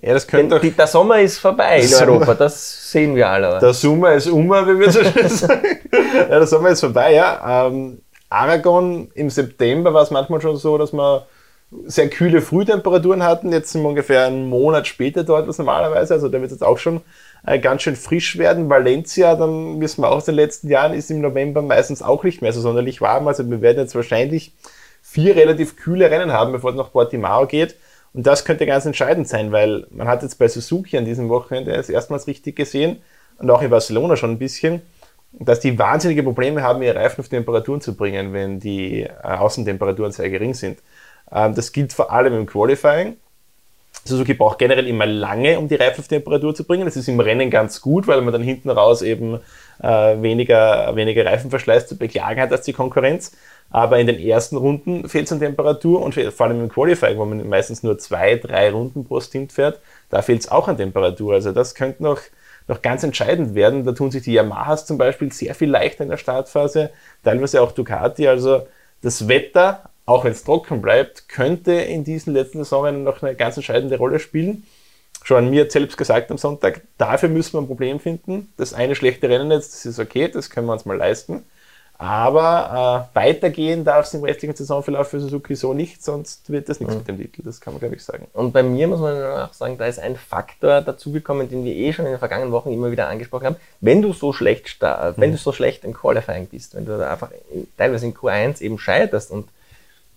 Ja, 0.00 0.14
das 0.14 0.26
könnte 0.26 0.58
Denn, 0.58 0.76
Der 0.76 0.86
Sommer 0.86 1.20
ist 1.20 1.38
vorbei 1.38 1.80
in 1.80 1.94
Europa, 1.94 2.34
das 2.34 2.90
sehen 2.90 3.14
wir 3.14 3.28
alle. 3.28 3.58
Der 3.60 3.72
Sommer 3.72 4.12
ist 4.14 4.26
um, 4.26 4.50
wie 4.50 4.78
wir 4.78 4.90
so 4.90 5.04
schön 5.04 5.28
sagen. 5.28 5.62
ja, 5.92 6.38
der 6.38 6.46
Sommer 6.46 6.70
ist 6.70 6.80
vorbei, 6.80 7.14
ja. 7.14 7.66
Ähm, 7.66 8.00
Aragon 8.28 9.10
im 9.14 9.30
September 9.30 9.92
war 9.94 10.02
es 10.02 10.10
manchmal 10.10 10.40
schon 10.40 10.56
so, 10.56 10.76
dass 10.78 10.92
man 10.92 11.22
sehr 11.84 12.08
kühle 12.08 12.42
Frühtemperaturen 12.42 13.22
hatten. 13.22 13.52
Jetzt 13.52 13.72
sind 13.72 13.82
wir 13.82 13.88
ungefähr 13.88 14.26
einen 14.26 14.48
Monat 14.48 14.86
später 14.86 15.24
dort, 15.24 15.48
was 15.48 15.58
normalerweise. 15.58 16.14
Also 16.14 16.28
da 16.28 16.34
wird 16.34 16.46
es 16.46 16.52
jetzt 16.52 16.64
auch 16.64 16.78
schon 16.78 17.00
äh, 17.46 17.58
ganz 17.58 17.82
schön 17.82 17.96
frisch 17.96 18.38
werden. 18.38 18.68
Valencia, 18.68 19.34
dann 19.34 19.80
wissen 19.80 20.02
wir 20.02 20.10
auch 20.10 20.16
aus 20.16 20.26
den 20.26 20.34
letzten 20.34 20.68
Jahren, 20.68 20.94
ist 20.94 21.10
im 21.10 21.20
November 21.20 21.62
meistens 21.62 22.02
auch 22.02 22.24
nicht 22.24 22.42
mehr 22.42 22.52
so 22.52 22.60
sonderlich 22.60 23.00
warm. 23.00 23.26
Also 23.26 23.48
wir 23.50 23.62
werden 23.62 23.78
jetzt 23.78 23.94
wahrscheinlich 23.94 24.54
vier 25.00 25.34
relativ 25.34 25.76
kühle 25.76 26.10
Rennen 26.10 26.32
haben, 26.32 26.52
bevor 26.52 26.70
es 26.70 26.76
nach 26.76 26.92
Portimao 26.92 27.46
geht. 27.46 27.76
Und 28.14 28.26
das 28.26 28.44
könnte 28.44 28.66
ganz 28.66 28.84
entscheidend 28.84 29.26
sein, 29.26 29.52
weil 29.52 29.86
man 29.90 30.06
hat 30.06 30.22
jetzt 30.22 30.38
bei 30.38 30.48
Suzuki 30.48 30.98
an 30.98 31.04
diesem 31.04 31.28
Wochenende 31.28 31.72
das 31.72 31.88
erstmals 31.88 32.26
richtig 32.26 32.56
gesehen 32.56 32.98
und 33.38 33.50
auch 33.50 33.62
in 33.62 33.70
Barcelona 33.70 34.16
schon 34.16 34.32
ein 34.32 34.38
bisschen, 34.38 34.82
dass 35.32 35.60
die 35.60 35.78
wahnsinnige 35.78 36.22
Probleme 36.22 36.62
haben, 36.62 36.82
ihre 36.82 36.96
Reifen 36.96 37.20
auf 37.22 37.28
Temperaturen 37.28 37.80
zu 37.80 37.96
bringen, 37.96 38.34
wenn 38.34 38.60
die 38.60 39.02
äh, 39.02 39.08
Außentemperaturen 39.22 40.12
sehr 40.12 40.28
gering 40.28 40.52
sind. 40.52 40.78
Ähm, 41.34 41.54
das 41.54 41.72
gilt 41.72 41.92
vor 41.92 42.12
allem 42.12 42.34
im 42.34 42.46
Qualifying. 42.46 43.16
Suzuki 44.04 44.34
braucht 44.34 44.58
generell 44.58 44.88
immer 44.88 45.06
lange, 45.06 45.58
um 45.58 45.68
die 45.68 45.76
Reifen 45.76 46.00
auf 46.00 46.08
Temperatur 46.08 46.54
zu 46.54 46.64
bringen. 46.64 46.86
Das 46.86 46.96
ist 46.96 47.08
im 47.08 47.20
Rennen 47.20 47.50
ganz 47.50 47.80
gut, 47.80 48.08
weil 48.08 48.20
man 48.22 48.32
dann 48.32 48.42
hinten 48.42 48.70
raus 48.70 49.02
eben 49.02 49.38
äh, 49.80 50.20
weniger, 50.20 50.94
weniger 50.96 51.24
Reifenverschleiß 51.24 51.86
zu 51.86 51.96
beklagen 51.96 52.40
hat 52.40 52.50
als 52.50 52.64
die 52.64 52.72
Konkurrenz. 52.72 53.32
Aber 53.70 54.00
in 54.00 54.06
den 54.06 54.18
ersten 54.18 54.56
Runden 54.56 55.08
fehlt 55.08 55.26
es 55.26 55.32
an 55.32 55.38
Temperatur 55.38 56.02
und 56.02 56.14
vor 56.14 56.46
allem 56.46 56.60
im 56.62 56.68
Qualifying, 56.68 57.16
wo 57.16 57.24
man 57.24 57.48
meistens 57.48 57.82
nur 57.82 57.96
zwei, 57.98 58.36
drei 58.36 58.70
Runden 58.70 59.04
pro 59.04 59.20
Stint 59.20 59.52
fährt, 59.52 59.80
da 60.10 60.20
fehlt 60.20 60.40
es 60.40 60.50
auch 60.50 60.68
an 60.68 60.76
Temperatur. 60.76 61.34
Also 61.34 61.52
das 61.52 61.74
könnte 61.74 62.02
noch, 62.02 62.20
noch 62.66 62.82
ganz 62.82 63.04
entscheidend 63.04 63.54
werden. 63.54 63.84
Da 63.84 63.92
tun 63.92 64.10
sich 64.10 64.24
die 64.24 64.32
Yamahas 64.32 64.84
zum 64.84 64.98
Beispiel 64.98 65.32
sehr 65.32 65.54
viel 65.54 65.70
leichter 65.70 66.02
in 66.02 66.10
der 66.10 66.16
Startphase, 66.16 66.90
teilweise 67.22 67.62
auch 67.62 67.72
Ducati. 67.72 68.26
Also 68.26 68.66
das 69.00 69.28
Wetter, 69.28 69.90
auch 70.06 70.24
wenn 70.24 70.32
es 70.32 70.44
trocken 70.44 70.82
bleibt, 70.82 71.28
könnte 71.28 71.72
in 71.72 72.04
diesen 72.04 72.32
letzten 72.32 72.58
Saisonen 72.58 73.04
noch 73.04 73.22
eine 73.22 73.34
ganz 73.34 73.56
entscheidende 73.56 73.98
Rolle 73.98 74.18
spielen. 74.18 74.64
Schon 75.24 75.50
mir 75.50 75.70
selbst 75.70 75.96
gesagt 75.96 76.30
am 76.32 76.38
Sonntag, 76.38 76.82
dafür 76.98 77.28
müssen 77.28 77.52
wir 77.52 77.60
ein 77.60 77.68
Problem 77.68 78.00
finden. 78.00 78.52
Das 78.56 78.74
eine 78.74 78.96
schlechte 78.96 79.28
Rennen 79.28 79.52
jetzt, 79.52 79.72
das 79.72 79.86
ist 79.86 79.98
okay, 80.00 80.28
das 80.28 80.50
können 80.50 80.66
wir 80.66 80.72
uns 80.72 80.84
mal 80.84 80.96
leisten. 80.96 81.44
Aber 82.02 83.08
äh, 83.14 83.16
weitergehen 83.16 83.84
darf 83.84 84.06
es 84.06 84.14
im 84.14 84.24
restlichen 84.24 84.56
Saisonverlauf 84.56 85.10
für 85.10 85.20
Suzuki 85.20 85.54
so 85.54 85.72
nicht, 85.72 86.02
sonst 86.02 86.50
wird 86.50 86.68
das 86.68 86.80
nichts 86.80 86.94
mhm. 86.94 86.98
mit 86.98 87.08
dem 87.08 87.18
Titel, 87.18 87.42
das 87.44 87.60
kann 87.60 87.74
man 87.74 87.78
glaube 87.78 87.94
ich 87.94 88.02
sagen. 88.02 88.26
Und 88.32 88.52
bei 88.52 88.64
mir 88.64 88.88
muss 88.88 88.98
man 88.98 89.22
auch 89.22 89.52
sagen, 89.52 89.78
da 89.78 89.86
ist 89.86 90.00
ein 90.00 90.16
Faktor 90.16 90.80
dazugekommen, 90.80 91.48
den 91.48 91.64
wir 91.64 91.72
eh 91.72 91.92
schon 91.92 92.06
in 92.06 92.10
den 92.10 92.18
vergangenen 92.18 92.50
Wochen 92.50 92.72
immer 92.72 92.90
wieder 92.90 93.06
angesprochen 93.06 93.46
haben. 93.46 93.56
Wenn 93.80 94.02
du 94.02 94.12
so 94.12 94.32
schlecht, 94.32 94.82
mhm. 94.82 95.14
wenn 95.16 95.30
du 95.30 95.38
so 95.38 95.52
schlecht 95.52 95.84
im 95.84 95.94
Qualifying 95.94 96.48
bist, 96.48 96.74
wenn 96.74 96.86
du 96.86 96.98
da 96.98 97.12
einfach 97.12 97.30
teilweise 97.78 98.06
in 98.06 98.14
Q1 98.14 98.60
eben 98.62 98.80
scheiterst 98.80 99.30
und 99.30 99.48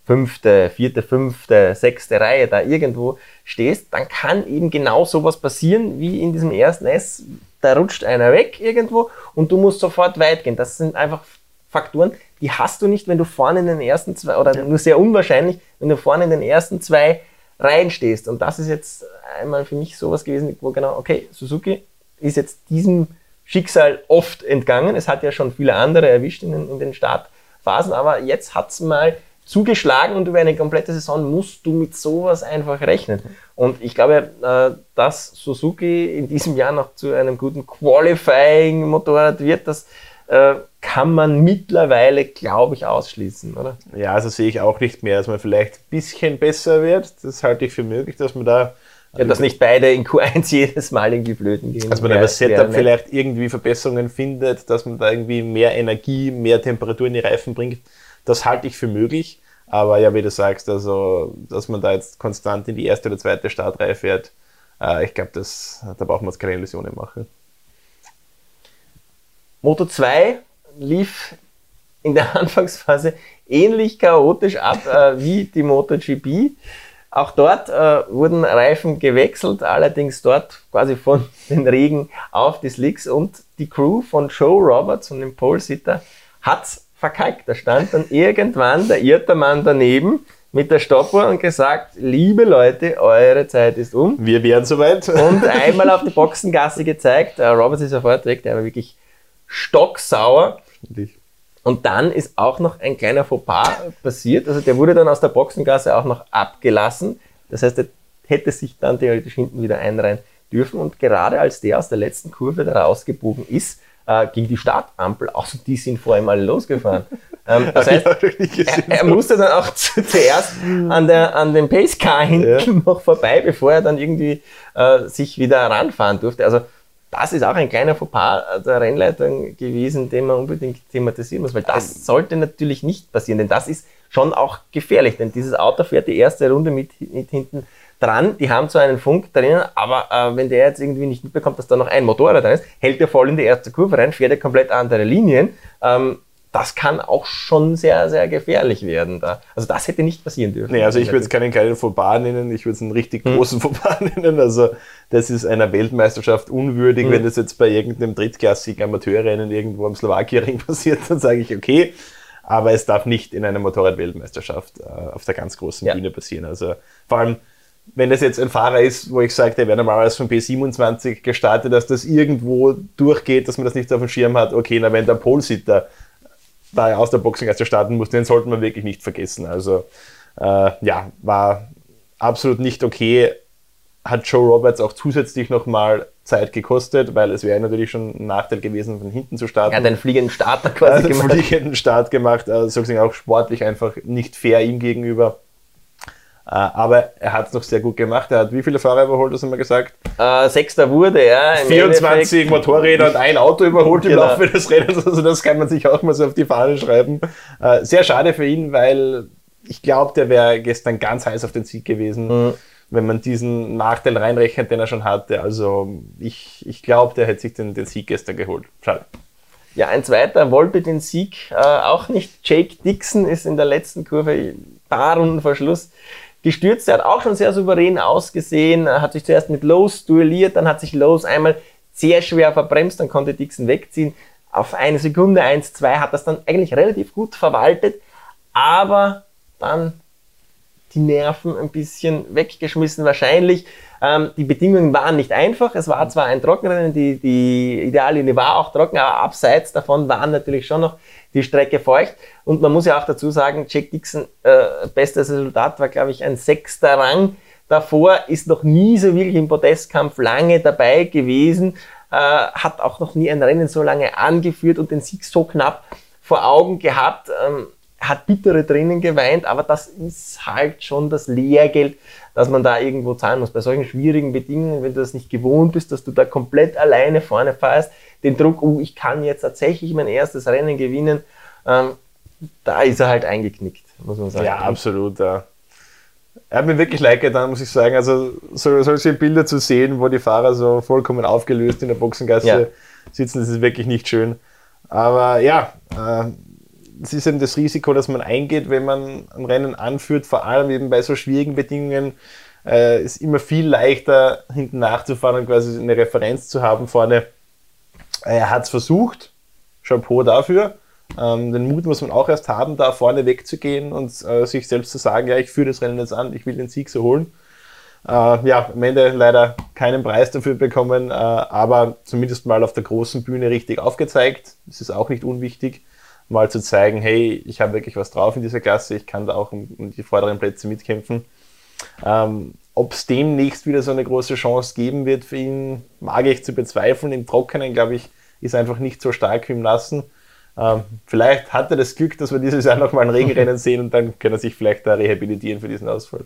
fünfte, 0.05 0.69
vierte, 0.69 1.01
fünfte, 1.01 1.73
sechste 1.75 2.19
Reihe 2.19 2.47
da 2.47 2.61
irgendwo 2.61 3.17
stehst, 3.43 3.87
dann 3.91 4.07
kann 4.07 4.47
eben 4.47 4.69
genau 4.69 5.03
sowas 5.03 5.37
passieren 5.37 5.99
wie 5.99 6.21
in 6.21 6.31
diesem 6.31 6.51
ersten 6.51 6.85
S. 6.85 7.23
Da 7.61 7.73
rutscht 7.73 8.03
einer 8.03 8.31
weg 8.31 8.61
irgendwo 8.61 9.09
und 9.33 9.51
du 9.51 9.57
musst 9.57 9.79
sofort 9.79 10.19
weit 10.19 10.43
gehen. 10.43 10.55
Das 10.55 10.77
sind 10.77 10.95
einfach 10.95 11.23
Faktoren, 11.69 12.13
die 12.39 12.51
hast 12.51 12.81
du 12.81 12.87
nicht, 12.87 13.07
wenn 13.07 13.17
du 13.17 13.25
vorne 13.25 13.59
in 13.59 13.65
den 13.67 13.81
ersten 13.81 14.15
zwei, 14.15 14.37
oder 14.37 14.55
ja. 14.55 14.63
nur 14.63 14.77
sehr 14.77 14.99
unwahrscheinlich, 14.99 15.59
wenn 15.79 15.89
du 15.89 15.97
vorne 15.97 16.25
in 16.25 16.29
den 16.29 16.41
ersten 16.41 16.79
zwei 16.79 17.21
Reihen 17.59 17.89
stehst. 17.89 18.27
Und 18.27 18.41
das 18.41 18.59
ist 18.59 18.67
jetzt 18.67 19.05
einmal 19.39 19.65
für 19.65 19.75
mich 19.75 19.97
sowas 19.97 20.23
gewesen, 20.23 20.55
wo 20.61 20.71
genau, 20.71 20.97
okay, 20.97 21.27
Suzuki 21.31 21.83
ist 22.19 22.37
jetzt 22.37 22.59
diesem 22.69 23.07
Schicksal 23.43 24.03
oft 24.07 24.43
entgangen. 24.43 24.95
Es 24.95 25.07
hat 25.07 25.23
ja 25.23 25.31
schon 25.31 25.51
viele 25.51 25.73
andere 25.73 26.07
erwischt 26.07 26.43
in 26.43 26.51
den, 26.51 26.69
in 26.69 26.79
den 26.79 26.93
Startphasen, 26.93 27.93
aber 27.93 28.19
jetzt 28.19 28.55
hat 28.55 28.69
es 28.69 28.79
mal 28.79 29.17
zugeschlagen 29.45 30.15
und 30.15 30.27
über 30.27 30.39
eine 30.39 30.55
komplette 30.55 30.91
Saison 30.91 31.29
musst 31.29 31.65
du 31.65 31.71
mit 31.71 31.95
sowas 31.95 32.43
einfach 32.43 32.81
rechnen. 32.81 33.21
Und 33.55 33.81
ich 33.81 33.93
glaube, 33.93 34.31
äh, 34.41 34.77
dass 34.95 35.31
Suzuki 35.33 36.17
in 36.17 36.27
diesem 36.27 36.57
Jahr 36.57 36.71
noch 36.71 36.95
zu 36.95 37.13
einem 37.13 37.37
guten 37.37 37.65
Qualifying-Motorrad 37.65 39.39
wird, 39.39 39.67
das 39.67 39.85
äh, 40.27 40.55
kann 40.81 41.13
man 41.13 41.43
mittlerweile, 41.43 42.25
glaube 42.25 42.75
ich, 42.75 42.85
ausschließen, 42.85 43.55
oder? 43.55 43.77
Ja, 43.95 44.13
also 44.13 44.29
sehe 44.29 44.49
ich 44.49 44.59
auch 44.61 44.79
nicht 44.79 45.03
mehr, 45.03 45.19
dass 45.19 45.27
man 45.27 45.39
vielleicht 45.39 45.75
ein 45.75 45.89
bisschen 45.91 46.39
besser 46.39 46.81
wird. 46.81 47.13
Das 47.21 47.43
halte 47.43 47.65
ich 47.65 47.73
für 47.73 47.83
möglich, 47.83 48.15
dass 48.15 48.33
man 48.35 48.45
da. 48.45 48.73
Ja, 49.17 49.23
dass 49.23 49.39
nicht 49.39 49.59
beide 49.59 49.93
in 49.93 50.03
Q1 50.03 50.51
jedes 50.51 50.91
Mal 50.91 51.13
irgendwie 51.13 51.35
flöten 51.35 51.71
gehen. 51.71 51.89
Dass 51.89 52.01
man 52.01 52.11
aber 52.11 52.27
Setup 52.27 52.73
vielleicht 52.73 53.13
irgendwie 53.13 53.47
Verbesserungen 53.47 54.09
findet, 54.09 54.69
dass 54.69 54.85
man 54.85 54.97
da 54.97 55.09
irgendwie 55.09 55.41
mehr 55.41 55.73
Energie, 55.73 56.31
mehr 56.31 56.61
Temperatur 56.61 57.07
in 57.07 57.13
die 57.13 57.19
Reifen 57.19 57.53
bringt. 57.53 57.79
Das 58.25 58.45
halte 58.45 58.67
ich 58.67 58.77
für 58.77 58.87
möglich. 58.87 59.39
Aber 59.67 59.97
ja, 59.97 60.13
wie 60.13 60.21
du 60.21 60.29
sagst, 60.29 60.69
also, 60.69 61.33
dass 61.49 61.69
man 61.69 61.81
da 61.81 61.91
jetzt 61.91 62.19
konstant 62.19 62.67
in 62.67 62.75
die 62.75 62.85
erste 62.85 63.09
oder 63.09 63.17
zweite 63.17 63.49
Startreihe 63.49 63.95
fährt, 63.95 64.31
äh, 64.79 65.05
ich 65.05 65.13
glaube, 65.13 65.31
da 65.33 66.05
brauchen 66.05 66.23
wir 66.23 66.27
uns 66.27 66.39
keine 66.39 66.53
Illusionen 66.53 66.93
machen. 66.95 67.27
Moto 69.61 69.85
2 69.85 70.39
lief 70.77 71.35
in 72.03 72.13
der 72.13 72.35
Anfangsphase 72.39 73.15
ähnlich 73.47 73.97
chaotisch 73.97 74.57
ab 74.57 74.85
äh, 74.85 75.19
wie 75.19 75.45
die 75.45 75.63
MotoGP. 75.63 76.51
Auch 77.09 77.31
dort 77.31 77.69
äh, 77.69 78.03
wurden 78.09 78.43
Reifen 78.43 78.99
gewechselt, 78.99 79.63
allerdings 79.63 80.21
dort 80.21 80.61
quasi 80.71 80.95
von 80.95 81.25
den 81.49 81.67
Regen 81.67 82.09
auf 82.31 82.59
die 82.59 82.69
Slicks 82.69 83.07
und 83.07 83.41
die 83.57 83.69
Crew 83.69 84.01
von 84.01 84.29
Joe 84.29 84.61
Roberts 84.61 85.11
und 85.11 85.21
dem 85.21 85.35
Pole 85.35 85.59
Sitter 85.59 86.03
hat's 86.41 86.84
verkalkt. 87.05 87.47
Da 87.47 87.53
stand 87.53 87.93
dann 87.93 88.05
irgendwann 88.09 88.87
der 88.87 89.01
Irrtermann 89.01 89.63
daneben 89.63 90.25
mit 90.51 90.71
der 90.71 90.79
Stoppuhr 90.79 91.27
und 91.27 91.39
gesagt, 91.39 91.95
liebe 91.95 92.45
Leute, 92.45 92.99
eure 92.99 93.47
Zeit 93.47 93.77
ist 93.77 93.93
um. 93.93 94.17
Wir 94.19 94.41
wären 94.41 94.65
soweit. 94.65 95.07
Und 95.09 95.45
einmal 95.45 95.89
auf 95.89 96.03
die 96.03 96.09
Boxengasse 96.09 96.83
gezeigt. 96.83 97.39
Uh, 97.39 97.43
Roberts 97.43 97.83
ist 97.83 97.91
sofort 97.91 98.25
weg, 98.25 98.41
der 98.43 98.55
war 98.55 98.63
wirklich 98.63 98.97
stocksauer. 99.45 100.61
Und 101.63 101.85
dann 101.85 102.11
ist 102.11 102.37
auch 102.37 102.59
noch 102.59 102.79
ein 102.79 102.97
kleiner 102.97 103.23
Fauxpas 103.23 103.69
passiert. 104.01 104.47
Also 104.47 104.61
der 104.61 104.77
wurde 104.77 104.93
dann 104.95 105.07
aus 105.07 105.19
der 105.19 105.29
Boxengasse 105.29 105.95
auch 105.95 106.05
noch 106.05 106.25
abgelassen. 106.31 107.19
Das 107.49 107.61
heißt, 107.61 107.77
er 107.79 107.85
hätte 108.27 108.51
sich 108.51 108.79
dann 108.79 108.97
theoretisch 108.97 109.35
hinten 109.35 109.61
wieder 109.61 109.77
einreihen 109.77 110.19
dürfen. 110.51 110.79
Und 110.79 110.99
gerade 110.99 111.39
als 111.39 111.61
der 111.61 111.77
aus 111.77 111.89
der 111.89 111.97
letzten 111.99 112.31
Kurve 112.31 112.65
da 112.65 112.83
rausgebogen 112.83 113.45
ist, 113.47 113.81
äh, 114.05 114.27
ging 114.27 114.47
die 114.47 114.57
Startampel 114.57 115.29
aus 115.29 115.53
und 115.53 115.67
die 115.67 115.77
sind 115.77 115.99
vor 115.99 116.17
ihm 116.17 116.29
alle 116.29 116.43
losgefahren. 116.43 117.05
Ähm, 117.47 117.69
das 117.75 117.85
heißt, 117.85 118.07
er, 118.07 118.89
er, 118.89 119.03
musste 119.05 119.37
dann 119.37 119.51
auch 119.51 119.71
zuerst 119.75 120.53
an, 120.89 121.05
der, 121.05 121.35
an 121.35 121.53
dem 121.53 121.69
Pacecar 121.69 122.25
hinten 122.25 122.47
ja. 122.47 122.81
noch 122.83 123.01
vorbei, 123.01 123.39
bevor 123.41 123.71
er 123.71 123.81
dann 123.83 123.99
irgendwie 123.99 124.41
äh, 124.73 125.07
sich 125.07 125.37
wieder 125.37 125.59
ranfahren 125.59 126.19
durfte. 126.19 126.43
Also 126.43 126.61
das 127.11 127.33
ist 127.33 127.43
auch 127.43 127.53
ein 127.53 127.69
kleiner 127.69 127.93
Fauxpas 127.93 128.63
der 128.65 128.81
Rennleitung 128.81 129.55
gewesen, 129.55 130.09
den 130.09 130.25
man 130.25 130.37
unbedingt 130.37 130.77
thematisieren 130.91 131.43
muss, 131.43 131.53
weil 131.53 131.61
das 131.61 132.05
sollte 132.05 132.35
natürlich 132.35 132.83
nicht 132.83 133.11
passieren, 133.11 133.37
denn 133.37 133.47
das 133.47 133.67
ist 133.67 133.85
schon 134.09 134.33
auch 134.33 134.59
gefährlich, 134.71 135.17
denn 135.17 135.31
dieses 135.31 135.53
Auto 135.53 135.83
fährt 135.83 136.07
die 136.07 136.17
erste 136.17 136.49
Runde 136.49 136.71
mit, 136.71 136.99
mit 136.99 137.29
hinten 137.29 137.67
dran, 137.99 138.37
die 138.37 138.49
haben 138.49 138.69
zwar 138.69 138.83
einen 138.83 138.99
Funk 138.99 139.33
drinnen, 139.33 139.63
aber 139.75 140.07
äh, 140.11 140.35
wenn 140.35 140.49
der 140.49 140.67
jetzt 140.67 140.79
irgendwie 140.79 141.05
nicht 141.05 141.23
mitbekommt, 141.23 141.59
dass 141.59 141.67
da 141.67 141.75
noch 141.75 141.87
ein 141.87 142.05
Motorrad 142.05 142.43
drin 142.43 142.53
ist, 142.53 142.63
hält 142.79 142.99
er 143.01 143.07
voll 143.07 143.29
in 143.29 143.37
die 143.37 143.43
erste 143.43 143.71
Kurve 143.71 143.97
rein, 143.97 144.13
fährt 144.13 144.31
er 144.31 144.37
komplett 144.37 144.71
andere 144.71 145.03
Linien. 145.03 145.49
Ähm, 145.81 146.19
das 146.55 146.73
kann 146.73 147.01
auch 147.01 147.25
schon 147.25 147.75
sehr, 147.75 148.09
sehr 148.09 148.29
gefährlich 148.29 148.85
werden. 148.85 149.19
Da. 149.19 149.41
Also 149.55 149.67
das 149.67 149.89
hätte 149.89 150.03
nicht 150.03 150.23
passieren 150.23 150.53
dürfen. 150.53 150.71
Nee, 150.71 150.85
also 150.85 150.99
ich 150.99 151.07
würde 151.07 151.19
es 151.19 151.27
keinen 151.27 151.51
kleinen 151.51 151.75
Fauxpas 151.75 152.21
nennen, 152.21 152.49
ich 152.49 152.65
würde 152.65 152.75
es 152.75 152.81
einen 152.81 152.93
richtig 152.93 153.25
hm. 153.25 153.35
großen 153.35 153.59
Fauxpas 153.59 153.99
nennen. 154.15 154.39
Also 154.39 154.69
das 155.09 155.29
ist 155.29 155.45
einer 155.45 155.73
Weltmeisterschaft 155.73 156.49
unwürdig. 156.49 157.05
Hm. 157.05 157.11
Wenn 157.11 157.23
das 157.25 157.35
jetzt 157.35 157.57
bei 157.57 157.67
irgendeinem 157.67 158.15
drittklassigen 158.15 158.85
Amateurrennen 158.85 159.51
irgendwo 159.51 159.85
am 159.85 159.95
Slowakien 159.95 160.57
passiert, 160.65 160.99
dann 161.09 161.19
sage 161.19 161.41
ich 161.41 161.53
okay. 161.53 161.93
Aber 162.41 162.71
es 162.71 162.85
darf 162.85 163.05
nicht 163.05 163.33
in 163.33 163.43
einer 163.43 163.59
Motorrad-Weltmeisterschaft 163.59 164.79
äh, 164.79 164.83
auf 164.83 165.25
der 165.25 165.33
ganz 165.33 165.57
großen 165.57 165.85
ja. 165.85 165.93
Bühne 165.93 166.09
passieren. 166.09 166.45
Also 166.45 166.75
vor 167.09 167.17
allem, 167.17 167.35
wenn 167.93 168.09
das 168.09 168.21
jetzt 168.21 168.39
ein 168.39 168.49
Fahrer 168.49 168.81
ist, 168.81 169.11
wo 169.11 169.21
ich 169.21 169.33
sage, 169.33 169.55
der 169.55 169.67
wäre 169.67 169.77
normalerweise 169.77 170.17
von 170.17 170.27
P27 170.27 171.21
gestartet, 171.21 171.71
dass 171.71 171.87
das 171.87 172.03
irgendwo 172.03 172.73
durchgeht, 172.97 173.47
dass 173.47 173.57
man 173.57 173.65
das 173.65 173.75
nicht 173.75 173.91
auf 173.93 173.99
dem 173.99 174.09
Schirm 174.09 174.35
hat, 174.37 174.53
okay, 174.53 174.79
na 174.79 174.91
wenn 174.91 175.05
der 175.05 175.15
Polsitter 175.15 175.87
da 176.75 176.89
er 176.89 176.99
aus 176.99 177.09
der 177.09 177.17
Boxengasse 177.19 177.65
starten 177.65 177.97
muss, 177.97 178.09
den 178.09 178.25
sollten 178.25 178.51
wir 178.51 178.61
wirklich 178.61 178.83
nicht 178.83 179.01
vergessen. 179.01 179.45
Also 179.45 179.85
äh, 180.37 180.71
ja, 180.81 181.11
war 181.21 181.69
absolut 182.19 182.59
nicht 182.59 182.83
okay. 182.83 183.31
Hat 184.03 184.27
Joe 184.27 184.47
Roberts 184.47 184.81
auch 184.81 184.93
zusätzlich 184.93 185.49
nochmal 185.49 186.07
Zeit 186.23 186.53
gekostet, 186.53 187.15
weil 187.15 187.31
es 187.31 187.43
wäre 187.43 187.59
natürlich 187.59 187.91
schon 187.91 188.15
ein 188.19 188.27
Nachteil 188.27 188.59
gewesen, 188.59 188.99
von 188.99 189.09
hinten 189.09 189.37
zu 189.37 189.47
starten. 189.47 189.73
Er 189.73 189.79
hat 189.79 189.85
einen 189.85 189.97
fliegenden 189.97 190.29
Starter 190.29 190.69
quasi 190.69 191.09
gemacht. 191.09 191.31
Einen 191.31 191.41
fliegenden 191.41 191.75
Start 191.75 192.11
gemacht, 192.11 192.49
also 192.49 192.67
sozusagen 192.67 192.99
auch 192.99 193.13
sportlich 193.13 193.63
einfach 193.63 193.95
nicht 194.03 194.35
fair 194.35 194.61
ihm 194.61 194.79
gegenüber. 194.79 195.39
Äh, 196.47 196.53
aber 196.53 197.13
er 197.19 197.33
hat 197.33 197.47
es 197.47 197.53
noch 197.53 197.63
sehr 197.63 197.79
gut 197.79 197.97
gemacht. 197.97 198.31
Er 198.31 198.39
hat 198.39 198.51
wie 198.51 198.61
viele 198.61 198.77
Fahrer 198.77 199.05
überholt, 199.05 199.33
das 199.33 199.41
haben 199.41 199.49
wir 199.49 199.57
gesagt? 199.57 199.95
Äh, 200.17 200.47
Sechster 200.49 200.89
wurde 200.89 201.19
er. 201.19 201.55
24 201.57 202.05
Endeffekt. 202.11 202.49
Motorräder 202.49 203.09
und 203.09 203.15
ein 203.15 203.37
Auto 203.37 203.65
überholt 203.65 204.03
genau. 204.03 204.21
im 204.23 204.29
Laufe 204.29 204.47
des 204.47 204.69
Rennens. 204.69 205.05
Also 205.05 205.21
das 205.21 205.41
kann 205.41 205.57
man 205.57 205.69
sich 205.69 205.87
auch 205.87 206.03
mal 206.03 206.13
so 206.13 206.25
auf 206.25 206.33
die 206.35 206.45
Fahne 206.45 206.77
schreiben. 206.77 207.19
Äh, 207.59 207.83
sehr 207.83 208.03
schade 208.03 208.33
für 208.33 208.45
ihn, 208.45 208.71
weil 208.71 209.27
ich 209.67 209.81
glaube, 209.81 210.13
der 210.15 210.29
wäre 210.29 210.61
gestern 210.61 210.99
ganz 210.99 211.25
heiß 211.25 211.43
auf 211.45 211.51
den 211.51 211.63
Sieg 211.63 211.83
gewesen, 211.83 212.27
mhm. 212.27 212.53
wenn 212.91 213.07
man 213.07 213.21
diesen 213.21 213.75
Nachteil 213.75 214.15
reinrechnet, 214.15 214.69
den 214.69 214.79
er 214.79 214.87
schon 214.87 215.03
hatte. 215.03 215.41
Also 215.41 216.03
ich, 216.19 216.63
ich 216.67 216.83
glaube, 216.83 217.15
der 217.15 217.25
hätte 217.25 217.41
sich 217.41 217.55
den, 217.55 217.73
den 217.73 217.87
Sieg 217.87 218.05
gestern 218.05 218.37
geholt. 218.37 218.65
Schade. 218.83 219.05
Ja, 219.75 219.89
ein 219.89 220.05
zweiter 220.05 220.51
wollte 220.51 220.81
den 220.81 221.01
Sieg 221.01 221.51
äh, 221.51 221.55
auch 221.55 222.07
nicht. 222.07 222.31
Jake 222.43 222.75
Dixon 222.85 223.27
ist 223.27 223.45
in 223.45 223.57
der 223.57 223.65
letzten 223.65 224.05
Kurve, 224.05 224.31
ein 224.31 224.79
paar 224.87 225.17
Runden 225.17 225.41
vor 225.41 225.55
Schluss, 225.55 225.89
gestürzt. 226.45 226.87
Er 226.87 226.99
hat 226.99 227.05
auch 227.05 227.23
schon 227.23 227.35
sehr 227.35 227.51
souverän 227.51 227.97
ausgesehen, 227.97 228.87
hat 228.87 229.13
sich 229.13 229.25
zuerst 229.25 229.49
mit 229.49 229.63
Lowe's 229.63 230.05
duelliert, 230.05 230.55
dann 230.55 230.67
hat 230.67 230.79
sich 230.79 230.93
Lowe's 230.93 231.25
einmal 231.25 231.57
sehr 231.91 232.21
schwer 232.21 232.53
verbremst, 232.53 232.99
dann 232.99 233.09
konnte 233.09 233.33
Dixon 233.33 233.67
wegziehen. 233.67 234.13
Auf 234.51 234.75
eine 234.75 234.99
Sekunde, 234.99 235.41
eins, 235.41 235.73
zwei 235.73 235.95
hat 235.97 236.13
das 236.13 236.23
dann 236.23 236.37
eigentlich 236.45 236.75
relativ 236.75 237.13
gut 237.13 237.35
verwaltet, 237.35 237.95
aber 238.53 239.23
dann 239.57 239.99
die 240.93 240.99
Nerven 240.99 241.57
ein 241.57 241.69
bisschen 241.69 242.33
weggeschmissen 242.33 243.03
wahrscheinlich. 243.03 243.65
Ähm, 243.99 244.29
die 244.37 244.43
Bedingungen 244.43 244.93
waren 244.93 245.15
nicht 245.15 245.31
einfach. 245.31 245.73
Es 245.73 245.87
war 245.87 246.07
zwar 246.09 246.25
ein 246.25 246.43
Trockenrennen, 246.43 246.93
die, 246.93 247.17
die 247.17 247.81
Ideallinie 247.81 248.35
war 248.35 248.57
auch 248.57 248.71
trocken, 248.71 248.99
aber 248.99 249.17
abseits 249.17 249.71
davon 249.71 250.07
waren 250.07 250.29
natürlich 250.29 250.67
schon 250.67 250.81
noch 250.81 250.97
die 251.35 251.43
Strecke 251.43 251.79
feucht. 251.79 252.15
Und 252.45 252.61
man 252.61 252.73
muss 252.73 252.85
ja 252.85 252.97
auch 252.97 253.05
dazu 253.05 253.29
sagen, 253.29 253.65
Jack 253.69 253.91
Dixon, 253.91 254.25
äh, 254.41 254.87
bestes 254.95 255.29
Resultat 255.29 255.79
war, 255.79 255.89
glaube 255.89 256.09
ich, 256.09 256.23
ein 256.23 256.37
sechster 256.37 256.97
Rang. 256.97 257.35
Davor 257.67 258.19
ist 258.27 258.47
noch 258.47 258.63
nie 258.63 258.97
so 258.97 259.13
wirklich 259.15 259.35
im 259.35 259.47
Podestkampf 259.47 260.17
lange 260.17 260.59
dabei 260.59 261.03
gewesen, 261.03 261.75
äh, 262.11 262.15
hat 262.15 262.79
auch 262.79 262.99
noch 262.99 263.15
nie 263.15 263.29
ein 263.29 263.43
Rennen 263.43 263.67
so 263.67 263.83
lange 263.83 264.17
angeführt 264.17 264.79
und 264.79 264.91
den 264.91 265.01
Sieg 265.01 265.25
so 265.25 265.43
knapp 265.43 265.83
vor 266.21 266.45
Augen 266.45 266.79
gehabt. 266.79 267.29
Ähm, 267.45 267.67
hat 267.99 268.25
bittere 268.25 268.65
Tränen 268.65 269.01
geweint, 269.01 269.45
aber 269.45 269.63
das 269.63 269.87
ist 269.87 270.45
halt 270.45 270.83
schon 270.83 271.09
das 271.09 271.27
Lehrgeld, 271.27 271.97
dass 272.33 272.49
man 272.49 272.61
da 272.61 272.79
irgendwo 272.79 273.13
zahlen 273.15 273.39
muss. 273.39 273.51
Bei 273.51 273.61
solchen 273.61 273.85
schwierigen 273.85 274.33
Bedingungen, 274.33 274.83
wenn 274.83 274.93
du 274.93 274.99
das 274.99 275.13
nicht 275.13 275.29
gewohnt 275.29 275.73
bist, 275.73 275.91
dass 275.91 276.03
du 276.03 276.11
da 276.11 276.25
komplett 276.25 276.77
alleine 276.77 277.21
vorne 277.21 277.53
fährst, 277.53 277.91
den 278.25 278.37
Druck, 278.37 278.63
oh, 278.63 278.79
ich 278.81 278.95
kann 278.95 279.23
jetzt 279.23 279.41
tatsächlich 279.41 279.93
mein 279.93 280.07
erstes 280.07 280.47
Rennen 280.47 280.77
gewinnen, 280.77 281.23
ähm, 281.65 281.91
da 282.63 282.81
ist 282.81 282.99
er 282.99 283.07
halt 283.07 283.23
eingeknickt, 283.23 283.85
muss 283.99 284.17
man 284.17 284.31
sagen. 284.31 284.45
Ja, 284.45 284.57
absolut. 284.57 285.19
Ja. 285.19 285.43
Er 286.49 286.59
hat 286.59 286.65
mir 286.65 286.77
wirklich 286.77 286.99
leid 286.99 287.21
getan, 287.21 287.51
muss 287.51 287.61
ich 287.61 287.69
sagen. 287.69 287.95
Also 287.95 288.33
so, 288.51 288.81
solche 288.81 289.13
Bilder 289.13 289.45
zu 289.45 289.59
sehen, 289.59 289.99
wo 289.99 290.07
die 290.07 290.19
Fahrer 290.19 290.55
so 290.55 290.81
vollkommen 290.81 291.23
aufgelöst 291.23 291.83
in 291.83 291.87
der 291.87 291.95
Boxengasse 291.95 292.47
ja. 292.47 292.67
sitzen, 293.11 293.39
das 293.39 293.47
ist 293.47 293.61
wirklich 293.61 293.87
nicht 293.87 294.07
schön. 294.07 294.37
Aber 294.89 295.39
ja, 295.39 295.73
äh, 295.91 296.31
das 296.97 297.13
ist 297.13 297.27
eben 297.27 297.39
das 297.39 297.57
Risiko, 297.57 297.93
das 297.93 298.07
man 298.07 298.21
eingeht, 298.21 298.69
wenn 298.69 298.85
man 298.85 299.27
ein 299.35 299.45
Rennen 299.45 299.75
anführt, 299.75 300.25
vor 300.25 300.45
allem 300.45 300.71
eben 300.71 300.89
bei 300.89 301.01
so 301.03 301.15
schwierigen 301.15 301.55
Bedingungen. 301.55 302.13
Äh, 302.65 303.03
ist 303.03 303.17
immer 303.17 303.37
viel 303.37 303.67
leichter, 303.67 304.43
hinten 304.51 304.79
nachzufahren 304.79 305.41
und 305.41 305.45
quasi 305.45 305.79
eine 305.79 305.95
Referenz 305.95 306.47
zu 306.47 306.63
haben 306.63 306.87
vorne. 306.87 307.27
Er 308.25 308.49
hat 308.49 308.63
es 308.63 308.69
versucht, 308.69 309.31
Chapeau 309.83 310.23
dafür. 310.23 310.75
Ähm, 311.17 311.53
den 311.53 311.67
Mut 311.67 311.85
muss 311.85 312.01
man 312.01 312.11
auch 312.11 312.27
erst 312.27 312.49
haben, 312.49 312.77
da 312.77 312.91
vorne 312.91 313.25
wegzugehen 313.25 313.93
und 313.93 314.09
äh, 314.25 314.45
sich 314.45 314.67
selbst 314.67 314.91
zu 314.91 314.97
sagen, 314.97 315.27
ja, 315.27 315.37
ich 315.37 315.51
führe 315.51 315.67
das 315.67 315.81
Rennen 315.81 315.99
jetzt 315.99 316.13
an, 316.13 316.33
ich 316.33 316.45
will 316.45 316.55
den 316.55 316.67
Sieg 316.67 316.89
so 316.89 317.03
holen. 317.03 317.31
Äh, 318.07 318.11
ja, 318.47 318.69
am 318.73 318.83
Ende 318.83 319.09
leider 319.09 319.55
keinen 319.75 320.03
Preis 320.03 320.31
dafür 320.31 320.55
bekommen, 320.55 321.11
äh, 321.11 321.13
aber 321.13 321.97
zumindest 322.03 322.45
mal 322.45 322.63
auf 322.63 322.73
der 322.73 322.83
großen 322.83 323.23
Bühne 323.23 323.49
richtig 323.49 323.79
aufgezeigt. 323.79 324.55
Das 324.65 324.81
ist 324.81 324.89
auch 324.89 325.09
nicht 325.09 325.23
unwichtig 325.23 325.85
mal 326.27 326.49
zu 326.49 326.59
zeigen, 326.59 327.01
hey, 327.01 327.35
ich 327.45 327.61
habe 327.61 327.73
wirklich 327.73 327.95
was 327.95 328.09
drauf 328.09 328.35
in 328.35 328.41
dieser 328.41 328.59
Klasse, 328.59 328.95
ich 328.95 329.05
kann 329.05 329.27
da 329.27 329.35
auch 329.35 329.51
um, 329.51 329.67
um 329.77 329.91
die 329.91 330.03
vorderen 330.03 330.39
Plätze 330.39 330.67
mitkämpfen. 330.67 331.25
Ähm, 332.03 332.55
Ob 332.73 332.93
es 332.93 333.05
demnächst 333.05 333.67
wieder 333.67 333.83
so 333.83 333.91
eine 333.91 334.03
große 334.03 334.35
Chance 334.35 334.73
geben 334.73 335.05
wird 335.05 335.23
für 335.23 335.37
ihn, 335.37 335.83
mag 335.99 336.25
ich 336.25 336.43
zu 336.43 336.53
bezweifeln. 336.53 337.11
Im 337.11 337.27
Trockenen, 337.27 337.73
glaube 337.73 337.95
ich, 337.95 338.09
ist 338.41 338.55
einfach 338.55 338.79
nicht 338.79 339.01
so 339.01 339.11
stark 339.11 339.49
wie 339.49 339.53
im 339.53 339.61
Nassen. 339.61 340.03
Ähm, 340.57 340.83
vielleicht 341.05 341.53
hat 341.53 341.71
er 341.71 341.77
das 341.77 341.95
Glück, 341.95 342.17
dass 342.17 342.31
wir 342.31 342.39
dieses 342.39 342.65
Jahr 342.65 342.77
nochmal 342.77 343.05
ein 343.05 343.11
Regenrennen 343.11 343.57
sehen 343.59 343.81
und 343.81 343.93
dann 343.93 344.17
kann 344.19 344.31
er 344.31 344.39
sich 344.39 344.55
vielleicht 344.55 344.85
da 344.87 344.93
rehabilitieren 344.93 345.59
für 345.59 345.67
diesen 345.67 345.89
Ausfall. 345.89 346.25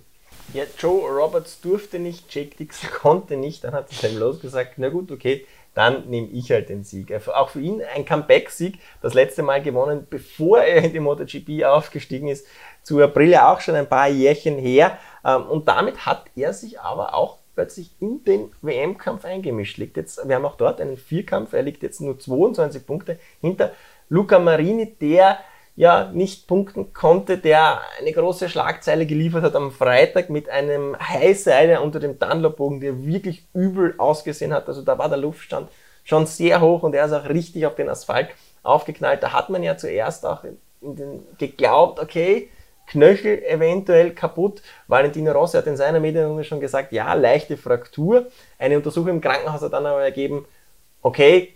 Ja, 0.54 0.64
Joe 0.78 1.08
Roberts 1.08 1.62
durfte 1.62 2.00
nicht, 2.00 2.34
Jake 2.34 2.56
Dixon 2.56 2.90
konnte 2.94 3.38
nicht, 3.38 3.64
dann 3.64 3.74
hat 3.74 3.90
Sam 3.92 4.18
Lowe 4.18 4.40
gesagt, 4.40 4.74
na 4.78 4.90
gut, 4.90 5.12
okay, 5.12 5.46
dann 5.76 6.10
nehme 6.10 6.28
ich 6.28 6.52
halt 6.52 6.70
den 6.70 6.84
Sieg. 6.84 7.12
Also 7.12 7.34
auch 7.34 7.50
für 7.50 7.62
ihn 7.62 7.82
ein 7.96 8.04
Comeback-Sieg, 8.06 8.80
das 9.02 9.14
letzte 9.14 9.44
Mal 9.44 9.62
gewonnen, 9.62 10.08
bevor 10.10 10.60
er 10.60 10.84
in 10.84 10.94
die 10.94 11.00
MotoGP 11.00 11.64
aufgestiegen 11.66 12.28
ist, 12.28 12.48
zu 12.84 13.00
April 13.02 13.30
ja 13.30 13.54
auch 13.54 13.62
schon 13.62 13.76
ein 13.76 13.88
paar 13.88 14.08
Jährchen 14.08 14.58
her. 14.58 14.98
Ähm, 15.24 15.44
und 15.44 15.68
damit 15.68 16.06
hat 16.06 16.26
er 16.36 16.54
sich 16.54 16.80
aber 16.80 17.14
auch 17.14 17.39
plötzlich 17.60 17.92
in 18.00 18.24
den 18.24 18.54
WM-Kampf 18.62 19.26
eingemischt. 19.26 19.78
Liegt 19.78 19.98
jetzt, 19.98 20.26
wir 20.26 20.36
haben 20.38 20.46
auch 20.46 20.56
dort 20.56 20.80
einen 20.80 20.96
Vierkampf, 20.96 21.52
er 21.52 21.62
liegt 21.62 21.84
jetzt 21.84 22.00
nur 22.00 22.18
22 22.18 22.86
Punkte 22.86 23.20
hinter 23.42 23.74
Luca 24.08 24.40
Marini, 24.40 24.96
der 24.96 25.40
ja 25.76 26.10
nicht 26.14 26.48
punkten 26.48 26.94
konnte, 26.94 27.38
der 27.38 27.82
eine 28.00 28.14
große 28.14 28.48
Schlagzeile 28.48 29.06
geliefert 29.06 29.44
hat 29.44 29.58
am 29.58 29.74
Freitag 29.74 30.30
mit 30.30 30.48
einem 30.48 30.98
Highsider 30.98 31.82
unter 31.82 32.00
dem 32.00 32.18
Dunlop-Bogen, 32.18 32.80
der 32.80 33.06
wirklich 33.06 33.46
übel 33.54 33.94
ausgesehen 33.98 34.54
hat. 34.54 34.70
Also 34.70 34.82
da 34.82 34.98
war 34.98 35.10
der 35.10 35.18
Luftstand 35.18 35.70
schon 36.06 36.28
sehr 36.28 36.62
hoch 36.62 36.84
und 36.84 36.96
er 36.96 37.08
ist 37.08 37.12
auch 37.12 37.28
richtig 37.28 37.66
auf 37.66 37.76
den 37.76 37.90
Asphalt 37.90 38.30
aufgeknallt. 38.64 39.22
Da 39.22 39.34
hat 39.34 39.50
man 39.50 39.64
ja 39.64 39.76
zuerst 39.76 40.26
auch 40.26 40.46
in 40.46 40.96
den, 40.96 41.28
geglaubt, 41.38 42.00
okay, 42.00 42.48
Knöchel 42.90 43.44
eventuell 43.44 44.12
kaputt. 44.12 44.62
Valentino 44.88 45.32
Rossi 45.32 45.58
hat 45.58 45.68
in 45.68 45.78
seiner 45.78 46.00
Medienrunde 46.00 46.44
schon 46.44 46.60
gesagt, 46.60 46.92
ja, 46.92 47.14
leichte 47.14 47.56
Fraktur. 47.56 48.28
Eine 48.58 48.78
Untersuchung 48.78 49.10
im 49.10 49.22
Krankenhaus 49.22 49.62
hat 49.62 49.74
dann 49.74 49.86
aber 49.86 50.04
ergeben, 50.04 50.46
okay, 51.02 51.54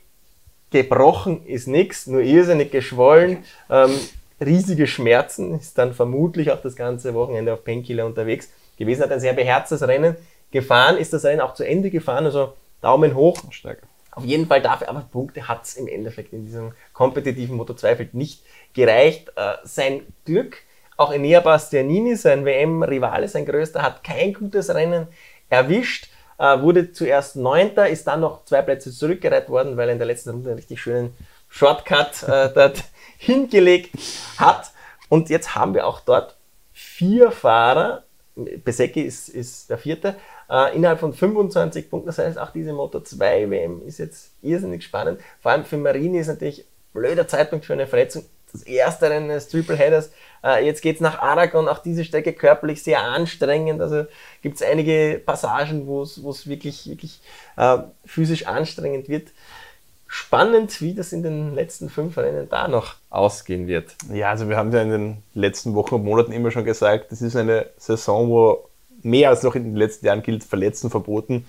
gebrochen 0.72 1.46
ist 1.46 1.68
nichts, 1.68 2.08
nur 2.08 2.22
irrsinnig 2.22 2.72
geschwollen. 2.72 3.44
Ähm, 3.70 3.92
riesige 4.40 4.88
Schmerzen, 4.88 5.60
ist 5.60 5.78
dann 5.78 5.94
vermutlich 5.94 6.52
auch 6.52 6.62
das 6.62 6.76
ganze 6.76 7.14
Wochenende 7.14 7.54
auf 7.54 7.64
Painkiller 7.64 8.06
unterwegs 8.06 8.50
gewesen, 8.78 9.04
hat 9.04 9.12
ein 9.12 9.20
sehr 9.20 9.34
beherztes 9.34 9.82
Rennen 9.88 10.16
gefahren, 10.52 10.98
ist 10.98 11.14
das 11.14 11.26
Rennen 11.26 11.42
auch 11.42 11.54
zu 11.54 11.66
Ende 11.66 11.90
gefahren, 11.90 12.26
also 12.26 12.54
Daumen 12.82 13.16
hoch. 13.16 13.38
Stark. 13.52 13.82
Auf 14.12 14.26
jeden 14.26 14.46
Fall 14.46 14.62
dafür, 14.62 14.90
aber 14.90 15.02
Punkte 15.12 15.48
hat 15.48 15.64
es 15.64 15.76
im 15.76 15.88
Endeffekt 15.88 16.34
in 16.34 16.46
diesem 16.46 16.74
kompetitiven 16.94 17.56
Moto 17.56 17.74
2 17.74 17.96
Feld 17.96 18.14
nicht 18.14 18.44
gereicht. 18.74 19.32
Äh, 19.36 19.56
sein 19.64 20.02
Glück, 20.26 20.58
auch 20.98 21.14
Enea 21.14 21.40
Bastianini, 21.40 22.16
sein 22.16 22.46
WM-Rivale, 22.46 23.28
sein 23.28 23.46
größter, 23.46 23.82
hat 23.82 24.04
kein 24.04 24.34
gutes 24.34 24.74
Rennen 24.74 25.08
erwischt. 25.50 26.10
Äh, 26.38 26.62
wurde 26.62 26.92
zuerst 26.92 27.36
Neunter, 27.36 27.88
ist 27.88 28.08
dann 28.08 28.22
noch 28.22 28.46
zwei 28.46 28.62
Plätze 28.62 28.92
zurückgereiht 28.92 29.50
worden, 29.50 29.78
weil 29.78 29.90
er 29.90 29.94
in 29.94 30.00
der 30.00 30.08
letzten 30.08 30.32
Runde 30.32 30.50
einen 30.50 30.58
richtig 30.58 30.82
schönen 30.82 31.16
Shortcut 31.48 32.24
äh, 32.24 32.50
dort 32.56 32.84
hingelegt 33.18 33.96
hat. 34.38 34.72
Und 35.10 35.30
jetzt 35.30 35.56
haben 35.56 35.74
wir 35.74 35.86
auch 35.86 36.00
dort 36.00 36.36
vier 36.74 37.32
Fahrer, 37.32 38.04
Besecki 38.36 39.02
ist, 39.02 39.30
ist 39.30 39.70
der 39.70 39.78
vierte, 39.78 40.16
äh, 40.50 40.76
innerhalb 40.76 41.00
von 41.00 41.14
25 41.14 41.90
Punkten. 41.90 42.08
Das 42.08 42.18
heißt, 42.18 42.40
auch 42.40 42.50
diese 42.50 42.74
Moto 42.74 43.00
2 43.00 43.50
WM 43.50 43.82
ist 43.86 44.00
jetzt 44.00 44.32
irrsinnig 44.42 44.84
spannend. 44.84 45.22
Vor 45.40 45.52
allem 45.52 45.66
für 45.66 45.78
Marini 45.78 46.20
ist 46.20 46.28
natürlich 46.28 46.66
blöder 46.94 47.28
Zeitpunkt 47.28 47.66
für 47.66 47.74
eine 47.74 47.88
Verletzung. 47.88 48.26
Das 48.54 48.64
erste 48.64 49.10
Rennen 49.10 49.30
des 49.30 49.50
Triple 49.50 49.76
Headers 49.76 50.12
äh, 50.44 50.66
jetzt 50.66 50.82
geht 50.82 50.96
es 50.96 51.02
nach 51.02 51.20
Aragon, 51.20 51.68
auch 51.68 51.80
diese 51.80 52.04
Strecke 52.04 52.34
körperlich 52.34 52.84
sehr 52.84 53.02
anstrengend. 53.02 53.82
Also 53.82 54.06
gibt 54.42 54.58
es 54.58 54.62
einige 54.62 55.22
Passagen, 55.26 55.88
wo 55.88 56.02
es 56.02 56.48
wirklich, 56.48 56.88
wirklich 56.88 57.22
äh, 57.56 57.78
physisch 58.06 58.46
anstrengend 58.46 59.08
wird. 59.08 59.30
Spannend, 60.06 60.80
wie 60.82 60.94
das 60.94 61.12
in 61.12 61.24
den 61.24 61.56
letzten 61.56 61.90
fünf 61.90 62.18
Rennen 62.18 62.48
da 62.50 62.68
noch 62.68 62.96
ausgehen 63.10 63.68
wird. 63.68 63.96
Ja, 64.14 64.30
also 64.30 64.48
wir 64.48 64.58
haben 64.58 64.72
ja 64.72 64.82
in 64.82 64.92
den 64.92 65.18
letzten 65.34 65.74
Wochen 65.74 65.96
und 65.96 66.04
Monaten 66.04 66.32
immer 66.32 66.52
schon 66.52 66.66
gesagt, 66.66 67.12
das 67.12 67.22
ist 67.22 67.36
eine 67.36 67.68
Saison, 67.78 68.30
wo 68.30 68.70
mehr 69.02 69.30
als 69.30 69.42
noch 69.42 69.56
in 69.56 69.64
den 69.64 69.76
letzten 69.76 70.06
Jahren 70.06 70.22
gilt, 70.22 70.44
Verletzen 70.44 70.92
verboten 70.92 71.46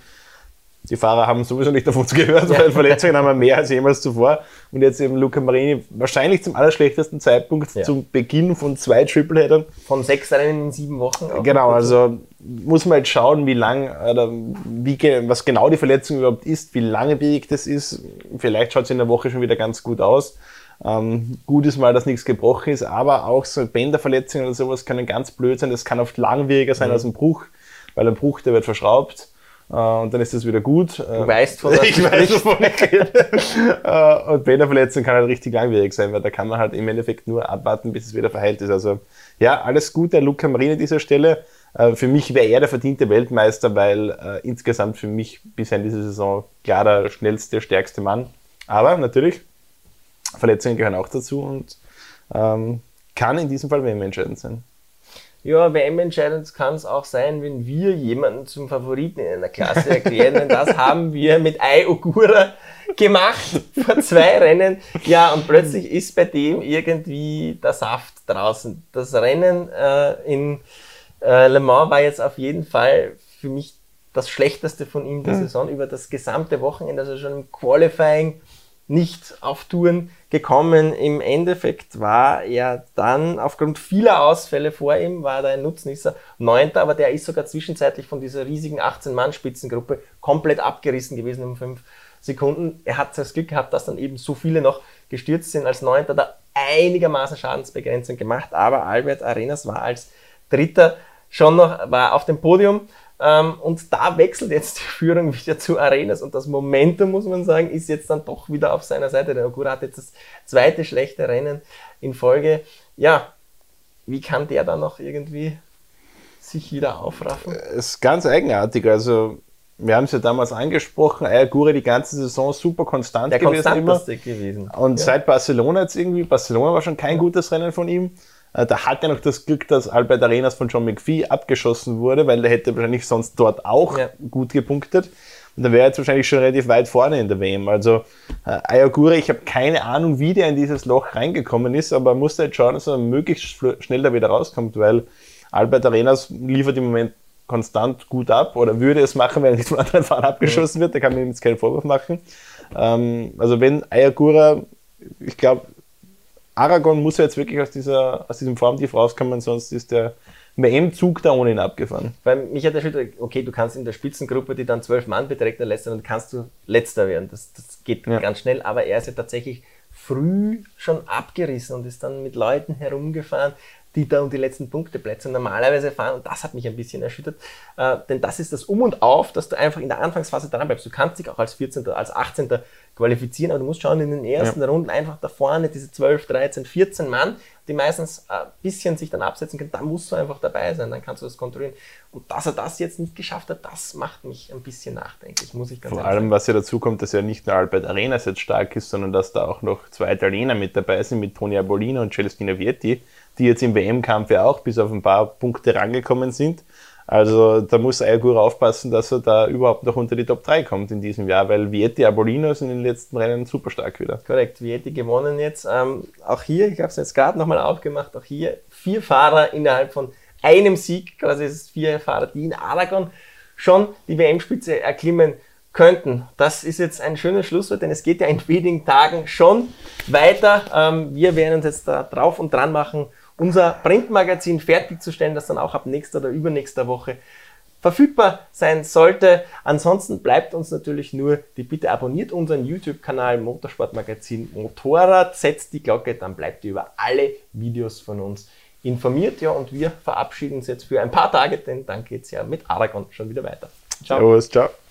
die 0.89 0.95
Fahrer 0.95 1.27
haben 1.27 1.43
sowieso 1.43 1.71
nicht 1.71 1.87
uns 1.87 2.13
gehört, 2.13 2.49
weil 2.49 2.71
Verletzungen 2.71 3.15
haben 3.15 3.25
wir 3.25 3.33
mehr 3.33 3.57
als 3.57 3.69
jemals 3.69 4.01
zuvor. 4.01 4.39
Und 4.71 4.81
jetzt 4.81 4.99
eben 5.01 5.15
Luca 5.15 5.39
Marini 5.39 5.83
wahrscheinlich 5.89 6.43
zum 6.43 6.55
allerschlechtesten 6.55 7.19
Zeitpunkt 7.19 7.73
ja. 7.75 7.83
zum 7.83 8.09
Beginn 8.11 8.55
von 8.55 8.77
zwei 8.77 9.05
Tripleheadern. 9.05 9.65
Von 9.85 10.03
sechs 10.03 10.31
Rennen 10.31 10.65
in 10.65 10.71
sieben 10.71 10.99
Wochen. 10.99 11.43
Genau, 11.43 11.71
also 11.71 12.17
muss 12.39 12.85
man 12.85 12.99
jetzt 12.99 13.09
schauen, 13.09 13.45
wie 13.45 13.53
lang 13.53 13.89
oder 13.89 14.29
wie, 14.31 14.97
was 15.27 15.45
genau 15.45 15.69
die 15.69 15.77
Verletzung 15.77 16.19
überhaupt 16.19 16.45
ist, 16.45 16.73
wie 16.75 16.81
lange 16.81 17.15
bewegt 17.15 17.51
es 17.51 17.67
ist. 17.67 18.03
Vielleicht 18.37 18.73
schaut 18.73 18.83
es 18.83 18.89
in 18.89 18.97
der 18.97 19.07
Woche 19.07 19.31
schon 19.31 19.41
wieder 19.41 19.55
ganz 19.55 19.81
gut 19.81 20.01
aus. 20.01 20.37
Ähm, 20.83 21.39
gut 21.45 21.65
ist 21.65 21.77
mal, 21.77 21.93
dass 21.93 22.05
nichts 22.05 22.25
gebrochen 22.25 22.73
ist, 22.73 22.83
aber 22.83 23.25
auch 23.25 23.45
so 23.45 23.65
Bänderverletzungen 23.65 24.47
oder 24.47 24.55
sowas 24.55 24.85
können 24.85 25.05
ganz 25.05 25.31
blöd 25.31 25.59
sein. 25.59 25.71
Das 25.71 25.85
kann 25.85 25.99
oft 25.99 26.17
langwieriger 26.17 26.75
sein 26.75 26.89
mhm. 26.89 26.93
als 26.93 27.03
ein 27.05 27.13
Bruch, 27.13 27.45
weil 27.95 28.07
ein 28.07 28.15
Bruch, 28.15 28.41
der 28.41 28.53
wird 28.53 28.65
verschraubt 28.65 29.29
und 29.67 30.13
dann 30.13 30.21
ist 30.21 30.33
das 30.33 30.45
wieder 30.45 30.61
gut. 30.61 30.99
Du 30.99 31.27
weißt 31.27 31.59
von 31.59 31.71
was 31.77 31.83
ich 31.83 32.03
weiß, 32.03 32.45
wovon 32.45 32.63
ich 32.63 32.81
rede. 32.81 33.11
Äh, 33.83 34.31
und 34.33 34.43
bei 34.43 34.53
einer 34.53 34.67
Verletzung 34.67 35.03
kann 35.03 35.15
halt 35.15 35.27
richtig 35.27 35.53
langwierig 35.53 35.93
sein, 35.93 36.13
weil 36.13 36.21
da 36.21 36.29
kann 36.29 36.47
man 36.47 36.59
halt 36.59 36.73
im 36.73 36.87
Endeffekt 36.87 37.27
nur 37.27 37.49
abwarten, 37.49 37.91
bis 37.91 38.05
es 38.05 38.13
wieder 38.13 38.29
verheilt 38.29 38.61
ist. 38.61 38.69
Also 38.69 38.99
ja, 39.39 39.61
alles 39.61 39.91
Gute 39.91 40.19
an 40.19 40.23
Luca 40.23 40.47
Marini 40.47 40.73
an 40.73 40.77
dieser 40.77 40.99
Stelle. 40.99 41.45
Äh, 41.73 41.95
für 41.95 42.07
mich 42.07 42.33
wäre 42.33 42.45
er 42.45 42.59
der 42.59 42.69
verdiente 42.69 43.09
Weltmeister, 43.09 43.73
weil 43.73 44.11
äh, 44.11 44.47
insgesamt 44.47 44.97
für 44.97 45.07
mich 45.07 45.41
bisher 45.55 45.79
in 45.79 45.83
dieser 45.83 46.03
Saison 46.03 46.43
klar 46.63 46.83
der 46.83 47.09
schnellste, 47.09 47.59
stärkste 47.59 48.01
Mann. 48.01 48.27
Aber 48.67 48.97
natürlich, 48.97 49.41
Verletzungen 50.37 50.77
gehören 50.77 50.95
auch 50.95 51.09
dazu 51.09 51.41
und 51.41 51.77
ähm, 52.33 52.81
kann 53.15 53.37
in 53.37 53.49
diesem 53.49 53.69
Fall 53.69 53.83
WM 53.83 54.01
entscheidend 54.01 54.39
sein. 54.39 54.63
Ja, 55.45 55.71
WM-entscheidend 55.75 56.51
kann 56.55 56.73
es 56.73 56.87
auch 56.87 57.05
sein, 57.05 57.43
wenn 57.43 57.67
wir 57.67 57.91
jemanden 57.91 58.47
zum 58.47 58.67
Favoriten 58.67 59.19
in 59.19 59.27
einer 59.27 59.49
Klasse 59.49 59.91
erklären, 59.91 60.33
denn 60.33 60.49
das 60.49 60.75
haben 60.77 61.13
wir 61.13 61.37
mit 61.37 61.61
Ai 61.61 61.87
Ogura 61.87 62.53
gemacht 62.97 63.61
vor 63.85 63.99
zwei 63.99 64.39
Rennen. 64.39 64.81
Ja, 65.03 65.33
und 65.33 65.47
plötzlich 65.47 65.91
ist 65.91 66.15
bei 66.15 66.25
dem 66.25 66.63
irgendwie 66.63 67.59
der 67.61 67.73
Saft 67.73 68.15
draußen. 68.25 68.87
Das 68.91 69.13
Rennen 69.13 69.69
äh, 69.69 70.13
in 70.23 70.61
äh, 71.21 71.47
Le 71.47 71.59
Mans 71.59 71.91
war 71.91 72.01
jetzt 72.01 72.21
auf 72.21 72.39
jeden 72.39 72.65
Fall 72.65 73.11
für 73.39 73.49
mich 73.49 73.75
das 74.13 74.27
schlechteste 74.27 74.87
von 74.87 75.05
ihm 75.05 75.23
der 75.23 75.35
mhm. 75.35 75.43
Saison 75.43 75.69
über 75.69 75.85
das 75.85 76.09
gesamte 76.09 76.59
Wochenende, 76.59 77.03
also 77.03 77.19
schon 77.19 77.33
im 77.33 77.51
Qualifying 77.51 78.41
nicht 78.87 79.37
auf 79.41 79.65
Touren 79.65 80.11
gekommen. 80.29 80.93
Im 80.93 81.21
Endeffekt 81.21 81.99
war 81.99 82.43
er 82.43 82.85
dann 82.95 83.39
aufgrund 83.39 83.79
vieler 83.79 84.21
Ausfälle 84.21 84.71
vor 84.71 84.95
ihm, 84.95 85.23
war 85.23 85.43
er 85.43 85.53
ein 85.53 85.63
Nutznießer, 85.63 86.15
Neunter, 86.37 86.81
aber 86.81 86.93
der 86.93 87.11
ist 87.11 87.25
sogar 87.25 87.45
zwischenzeitlich 87.45 88.07
von 88.07 88.21
dieser 88.21 88.45
riesigen 88.45 88.79
18-Mann-Spitzengruppe 88.79 90.01
komplett 90.21 90.59
abgerissen 90.59 91.17
gewesen 91.17 91.43
um 91.43 91.55
fünf 91.55 91.81
Sekunden. 92.21 92.81
Er 92.85 92.97
hat 92.97 93.17
das 93.17 93.33
Glück 93.33 93.49
gehabt, 93.49 93.73
dass 93.73 93.85
dann 93.85 93.97
eben 93.97 94.17
so 94.17 94.35
viele 94.35 94.61
noch 94.61 94.81
gestürzt 95.09 95.51
sind 95.51 95.65
als 95.65 95.81
Neunter, 95.81 96.13
da 96.13 96.35
einigermaßen 96.53 97.37
Schadensbegrenzung 97.37 98.17
gemacht, 98.17 98.53
aber 98.53 98.85
Albert 98.85 99.21
Arenas 99.21 99.65
war 99.65 99.81
als 99.81 100.09
Dritter 100.49 100.97
schon 101.29 101.55
noch, 101.55 101.91
war 101.91 102.13
auf 102.13 102.25
dem 102.25 102.39
Podium 102.39 102.87
und 103.17 103.93
da 103.93 104.17
wechselt 104.17 104.51
jetzt 104.51 104.77
die 104.77 104.83
Führung 104.83 105.33
wieder 105.33 105.57
zu 105.57 105.79
Arenas 105.79 106.21
und 106.21 106.35
das 106.35 106.47
Momentum, 106.47 107.11
muss 107.11 107.25
man 107.25 107.45
sagen, 107.45 107.69
ist 107.69 107.87
jetzt 107.87 108.09
dann 108.09 108.25
doch 108.25 108.49
wieder 108.49 108.73
auf 108.73 108.83
seiner 108.83 109.09
Seite. 109.09 109.33
Der 109.33 109.47
Ogura 109.47 109.71
hat 109.71 109.83
jetzt 109.83 109.97
das 109.97 110.13
zweite 110.45 110.83
schlechte 110.83 111.27
Rennen 111.27 111.61
in 112.01 112.13
Folge. 112.13 112.61
Ja, 112.97 113.33
wie 114.05 114.19
kann 114.19 114.47
der 114.47 114.65
dann 114.65 114.81
noch 114.81 114.99
irgendwie 114.99 115.57
sich 116.41 116.71
wieder 116.73 116.99
aufraffen? 116.99 117.53
Es 117.53 117.87
ist 117.87 118.01
ganz 118.01 118.25
eigenartig. 118.25 118.85
Also, 118.85 119.39
wir 119.77 119.95
haben 119.95 120.05
es 120.05 120.11
ja 120.11 120.19
damals 120.19 120.51
angesprochen, 120.51 121.25
Ayagura 121.25 121.71
die 121.71 121.83
ganze 121.83 122.17
Saison 122.17 122.53
super 122.53 122.85
konstant 122.85 123.31
der 123.31 123.39
gewesen. 123.39 123.77
Immer. 123.77 123.99
gewesen. 123.99 124.69
Und 124.69 124.99
ja. 124.99 125.05
seit 125.05 125.25
Barcelona 125.25 125.81
jetzt 125.81 125.95
irgendwie, 125.95 126.23
Barcelona 126.23 126.73
war 126.73 126.81
schon 126.81 126.97
kein 126.97 127.17
gutes 127.17 127.51
Rennen 127.51 127.71
von 127.71 127.87
ihm. 127.87 128.11
Äh, 128.55 128.65
da 128.65 128.85
hat 128.85 129.03
er 129.03 129.09
noch 129.09 129.19
das 129.19 129.45
Glück, 129.45 129.67
dass 129.67 129.87
Albert 129.87 130.23
Arenas 130.23 130.55
von 130.55 130.67
John 130.67 130.85
McPhee 130.85 131.25
abgeschossen 131.25 131.99
wurde, 131.99 132.25
weil 132.27 132.43
er 132.43 132.51
hätte 132.51 132.75
wahrscheinlich 132.75 133.05
sonst 133.05 133.35
dort 133.39 133.65
auch 133.65 133.97
ja. 133.97 134.09
gut 134.29 134.53
gepunktet. 134.53 135.09
Und 135.57 135.63
dann 135.63 135.71
wäre 135.71 135.83
er 135.83 135.87
jetzt 135.87 135.97
wahrscheinlich 135.97 136.27
schon 136.27 136.39
relativ 136.39 136.67
weit 136.67 136.87
vorne 136.87 137.19
in 137.19 137.27
der 137.27 137.39
WM. 137.39 137.69
Also 137.69 138.03
äh, 138.45 138.59
Ayagura, 138.63 139.13
ich 139.13 139.29
habe 139.29 139.39
keine 139.45 139.83
Ahnung, 139.83 140.19
wie 140.19 140.33
der 140.33 140.49
in 140.49 140.55
dieses 140.55 140.85
Loch 140.85 141.15
reingekommen 141.15 141.73
ist, 141.75 141.93
aber 141.93 142.13
musste 142.13 142.43
jetzt 142.43 142.55
schauen, 142.55 142.73
dass 142.73 142.87
er 142.87 142.97
möglichst 142.97 143.57
schnell 143.79 144.01
da 144.01 144.13
wieder 144.13 144.27
rauskommt, 144.27 144.77
weil 144.77 145.03
Albert 145.51 145.85
Arenas 145.85 146.29
liefert 146.29 146.77
im 146.77 146.85
Moment 146.85 147.13
konstant 147.47 148.09
gut 148.09 148.31
ab 148.31 148.55
oder 148.55 148.79
würde 148.79 149.01
es 149.01 149.15
machen, 149.15 149.43
wenn 149.43 149.53
er 149.53 149.57
nicht 149.57 149.69
von 149.69 149.79
anderen 149.79 150.03
Fahrern 150.03 150.25
abgeschossen 150.25 150.81
wird. 150.81 150.95
Da 150.95 150.99
kann 150.99 151.13
man 151.13 151.21
ihm 151.21 151.27
jetzt 151.29 151.41
keinen 151.41 151.57
Vorwurf 151.57 151.83
machen. 151.83 152.19
Ähm, 152.75 153.33
also 153.37 153.61
wenn 153.61 153.89
Ayagura, 153.91 154.63
ich 155.19 155.37
glaube, 155.37 155.61
Aragon 156.55 157.03
muss 157.03 157.17
ja 157.17 157.25
jetzt 157.25 157.37
wirklich 157.37 157.59
aus, 157.59 157.71
dieser, 157.71 158.29
aus 158.29 158.39
diesem 158.39 158.55
Formtief 158.55 158.93
rauskommen, 158.93 159.41
sonst 159.41 159.71
ist 159.73 159.91
der 159.91 160.15
WM-Zug 160.55 161.21
da 161.21 161.31
ohne 161.31 161.51
ihn 161.51 161.59
abgefahren. 161.59 162.13
Weil 162.23 162.45
mich 162.45 162.65
hat 162.65 162.73
erschüttert, 162.73 163.13
okay, 163.19 163.43
du 163.43 163.51
kannst 163.51 163.75
in 163.75 163.83
der 163.83 163.91
Spitzengruppe, 163.91 164.55
die 164.55 164.65
dann 164.65 164.81
zwölf 164.81 165.05
Mann 165.05 165.27
beträgt, 165.27 165.59
der 165.59 165.67
Letzte, 165.67 165.89
dann 165.89 166.01
kannst 166.01 166.31
du 166.31 166.49
Letzter 166.65 167.07
werden. 167.07 167.27
Das, 167.29 167.51
das 167.51 167.83
geht 167.83 168.07
ja. 168.07 168.19
ganz 168.19 168.39
schnell, 168.39 168.61
aber 168.61 168.85
er 168.85 168.97
ist 168.97 169.07
ja 169.07 169.13
tatsächlich 169.13 169.63
früh 169.91 170.61
schon 170.77 171.07
abgerissen 171.07 171.75
und 171.75 171.85
ist 171.85 172.03
dann 172.03 172.23
mit 172.23 172.35
Leuten 172.35 172.75
herumgefahren, 172.75 173.53
die 173.95 174.07
da 174.07 174.21
um 174.21 174.29
die 174.29 174.37
letzten 174.37 174.69
Punkteplätze 174.69 175.29
normalerweise 175.29 175.91
fahren. 175.91 176.15
Und 176.15 176.25
das 176.25 176.43
hat 176.43 176.53
mich 176.53 176.67
ein 176.67 176.75
bisschen 176.75 177.01
erschüttert. 177.01 177.35
Äh, 177.77 177.97
denn 178.09 178.21
das 178.21 178.39
ist 178.39 178.53
das 178.53 178.65
Um 178.65 178.81
und 178.81 179.01
Auf, 179.01 179.31
dass 179.31 179.49
du 179.49 179.57
einfach 179.57 179.81
in 179.81 179.87
der 179.87 180.01
Anfangsphase 180.01 180.49
dran 180.49 180.67
bleibst. 180.67 180.85
Du 180.85 180.89
kannst 180.89 181.19
dich 181.19 181.29
auch 181.29 181.39
als 181.39 181.53
14., 181.55 181.87
als 181.87 182.13
18. 182.13 182.59
qualifizieren, 182.95 183.51
aber 183.51 183.59
du 183.59 183.65
musst 183.65 183.81
schauen, 183.81 183.99
in 184.01 184.11
den 184.11 184.25
ersten 184.25 184.61
ja. 184.61 184.67
Runden 184.67 184.89
einfach 184.89 185.17
da 185.19 185.27
vorne 185.27 185.69
diese 185.69 185.91
12, 185.91 186.27
13, 186.27 186.65
14 186.65 187.09
Mann, 187.09 187.35
die 187.67 187.73
meistens 187.73 188.25
ein 188.29 188.47
bisschen 188.61 188.95
sich 188.97 189.09
dann 189.09 189.21
absetzen 189.21 189.57
können, 189.57 189.71
da 189.71 189.81
musst 189.81 190.11
du 190.11 190.15
einfach 190.15 190.39
dabei 190.39 190.73
sein, 190.73 190.91
dann 190.91 191.01
kannst 191.01 191.21
du 191.21 191.25
das 191.25 191.35
kontrollieren. 191.35 191.73
Und 192.11 192.29
dass 192.31 192.45
er 192.45 192.53
das 192.53 192.79
jetzt 192.79 192.99
nicht 192.99 193.15
geschafft 193.15 193.49
hat, 193.49 193.65
das 193.65 193.95
macht 193.95 194.23
mich 194.23 194.53
ein 194.53 194.61
bisschen 194.61 194.95
nachdenklich, 194.95 195.53
muss 195.53 195.71
ich 195.71 195.81
ganz 195.81 195.93
Vor 195.93 196.05
allem, 196.05 196.15
sagen. 196.15 196.31
was 196.31 196.47
ja 196.47 196.53
dazu 196.53 196.79
kommt, 196.79 197.01
dass 197.01 197.11
ja 197.11 197.21
nicht 197.21 197.47
nur 197.47 197.55
Albert 197.55 197.85
Arenas 197.85 198.25
jetzt 198.25 198.39
stark 198.39 198.75
ist, 198.75 198.89
sondern 198.89 199.11
dass 199.11 199.33
da 199.33 199.45
auch 199.45 199.61
noch 199.61 199.89
zwei 199.89 200.13
Italiener 200.13 200.55
mit 200.55 200.75
dabei 200.75 201.01
sind, 201.03 201.19
mit 201.19 201.35
Toni 201.35 201.57
Abolino 201.57 202.01
und 202.01 202.13
Celestina 202.13 202.57
Vietti, 202.57 203.01
die 203.37 203.45
jetzt 203.45 203.63
im 203.63 203.75
WM-Kampf 203.75 204.31
ja 204.31 204.45
auch 204.45 204.61
bis 204.61 204.77
auf 204.77 204.91
ein 204.91 205.01
paar 205.01 205.25
Punkte 205.25 205.75
rangekommen 205.75 206.31
sind. 206.31 206.63
Also 207.07 207.61
da 207.61 207.77
muss 207.77 208.01
Ayagura 208.01 208.39
aufpassen, 208.39 208.89
dass 208.89 209.11
er 209.11 209.19
da 209.19 209.47
überhaupt 209.47 209.83
noch 209.83 209.95
unter 209.95 210.15
die 210.15 210.25
Top 210.25 210.43
3 210.43 210.63
kommt 210.63 210.89
in 210.89 211.01
diesem 211.01 211.29
Jahr, 211.29 211.47
weil 211.49 211.71
Vietti 211.71 212.03
Abolino 212.03 212.51
sind 212.53 212.71
in 212.71 212.77
den 212.77 212.83
letzten 212.83 213.17
Rennen 213.17 213.45
super 213.45 213.69
stark 213.69 213.99
wieder. 213.99 214.19
Korrekt, 214.25 214.59
Vietti 214.59 214.91
gewonnen 214.91 215.37
jetzt. 215.37 215.67
Ähm, 215.71 216.05
auch 216.25 216.41
hier, 216.41 216.67
ich 216.67 216.79
habe 216.79 216.89
es 216.89 216.95
jetzt 216.95 217.13
gerade 217.13 217.37
nochmal 217.37 217.59
aufgemacht, 217.59 218.17
auch 218.17 218.23
hier 218.23 218.57
vier 218.69 219.03
Fahrer 219.03 219.53
innerhalb 219.53 219.93
von 219.93 220.11
einem 220.41 220.75
Sieg, 220.77 221.19
quasi 221.19 221.43
es 221.45 221.69
vier 221.69 221.99
Fahrer, 221.99 222.27
die 222.27 222.45
in 222.45 222.53
Aragon 222.53 223.11
schon 223.55 223.89
die 224.07 224.17
WM-Spitze 224.17 224.81
erklimmen 224.81 225.35
könnten. 225.73 226.27
Das 226.37 226.63
ist 226.63 226.79
jetzt 226.79 227.01
ein 227.01 227.17
schönes 227.17 227.45
Schlusswort, 227.45 227.81
denn 227.81 227.91
es 227.91 228.01
geht 228.01 228.21
ja 228.21 228.27
in 228.27 228.41
wenigen 228.47 228.85
Tagen 228.85 229.27
schon 229.27 229.69
weiter. 230.07 230.63
Ähm, 230.73 231.13
wir 231.13 231.35
werden 231.35 231.55
uns 231.55 231.65
jetzt 231.65 231.87
da 231.87 232.01
drauf 232.01 232.39
und 232.39 232.51
dran 232.51 232.71
machen, 232.71 233.07
unser 233.37 233.71
Printmagazin 233.83 234.59
fertigzustellen, 234.59 235.35
das 235.35 235.47
dann 235.47 235.57
auch 235.57 235.73
ab 235.73 235.85
nächster 235.85 236.19
oder 236.19 236.29
übernächster 236.29 236.87
Woche 236.87 237.17
verfügbar 237.81 238.47
sein 238.51 238.83
sollte. 238.83 239.43
Ansonsten 239.63 240.23
bleibt 240.23 240.55
uns 240.55 240.71
natürlich 240.71 241.13
nur 241.13 241.39
die 241.55 241.63
Bitte, 241.63 241.91
abonniert 241.91 242.31
unseren 242.31 242.65
YouTube-Kanal 242.65 243.39
Motorsportmagazin 243.39 244.49
Motorrad, 244.53 245.35
setzt 245.35 245.73
die 245.73 245.83
Glocke, 245.83 246.15
dann 246.15 246.35
bleibt 246.35 246.65
ihr 246.65 246.71
über 246.71 246.93
alle 246.97 247.33
Videos 247.53 247.99
von 247.99 248.21
uns 248.21 248.49
informiert. 248.81 249.41
Ja, 249.41 249.51
und 249.51 249.71
wir 249.71 249.91
verabschieden 249.91 250.57
uns 250.57 250.67
jetzt 250.67 250.85
für 250.85 251.01
ein 251.01 251.11
paar 251.11 251.31
Tage, 251.31 251.57
denn 251.57 251.85
dann 251.85 252.05
geht 252.05 252.23
es 252.23 252.31
ja 252.31 252.43
mit 252.43 252.61
Aragon 252.67 253.05
schon 253.11 253.29
wieder 253.29 253.43
weiter. 253.43 253.69
Ciao. 254.03 254.19
Servus, 254.19 254.49
ciao. 254.49 254.84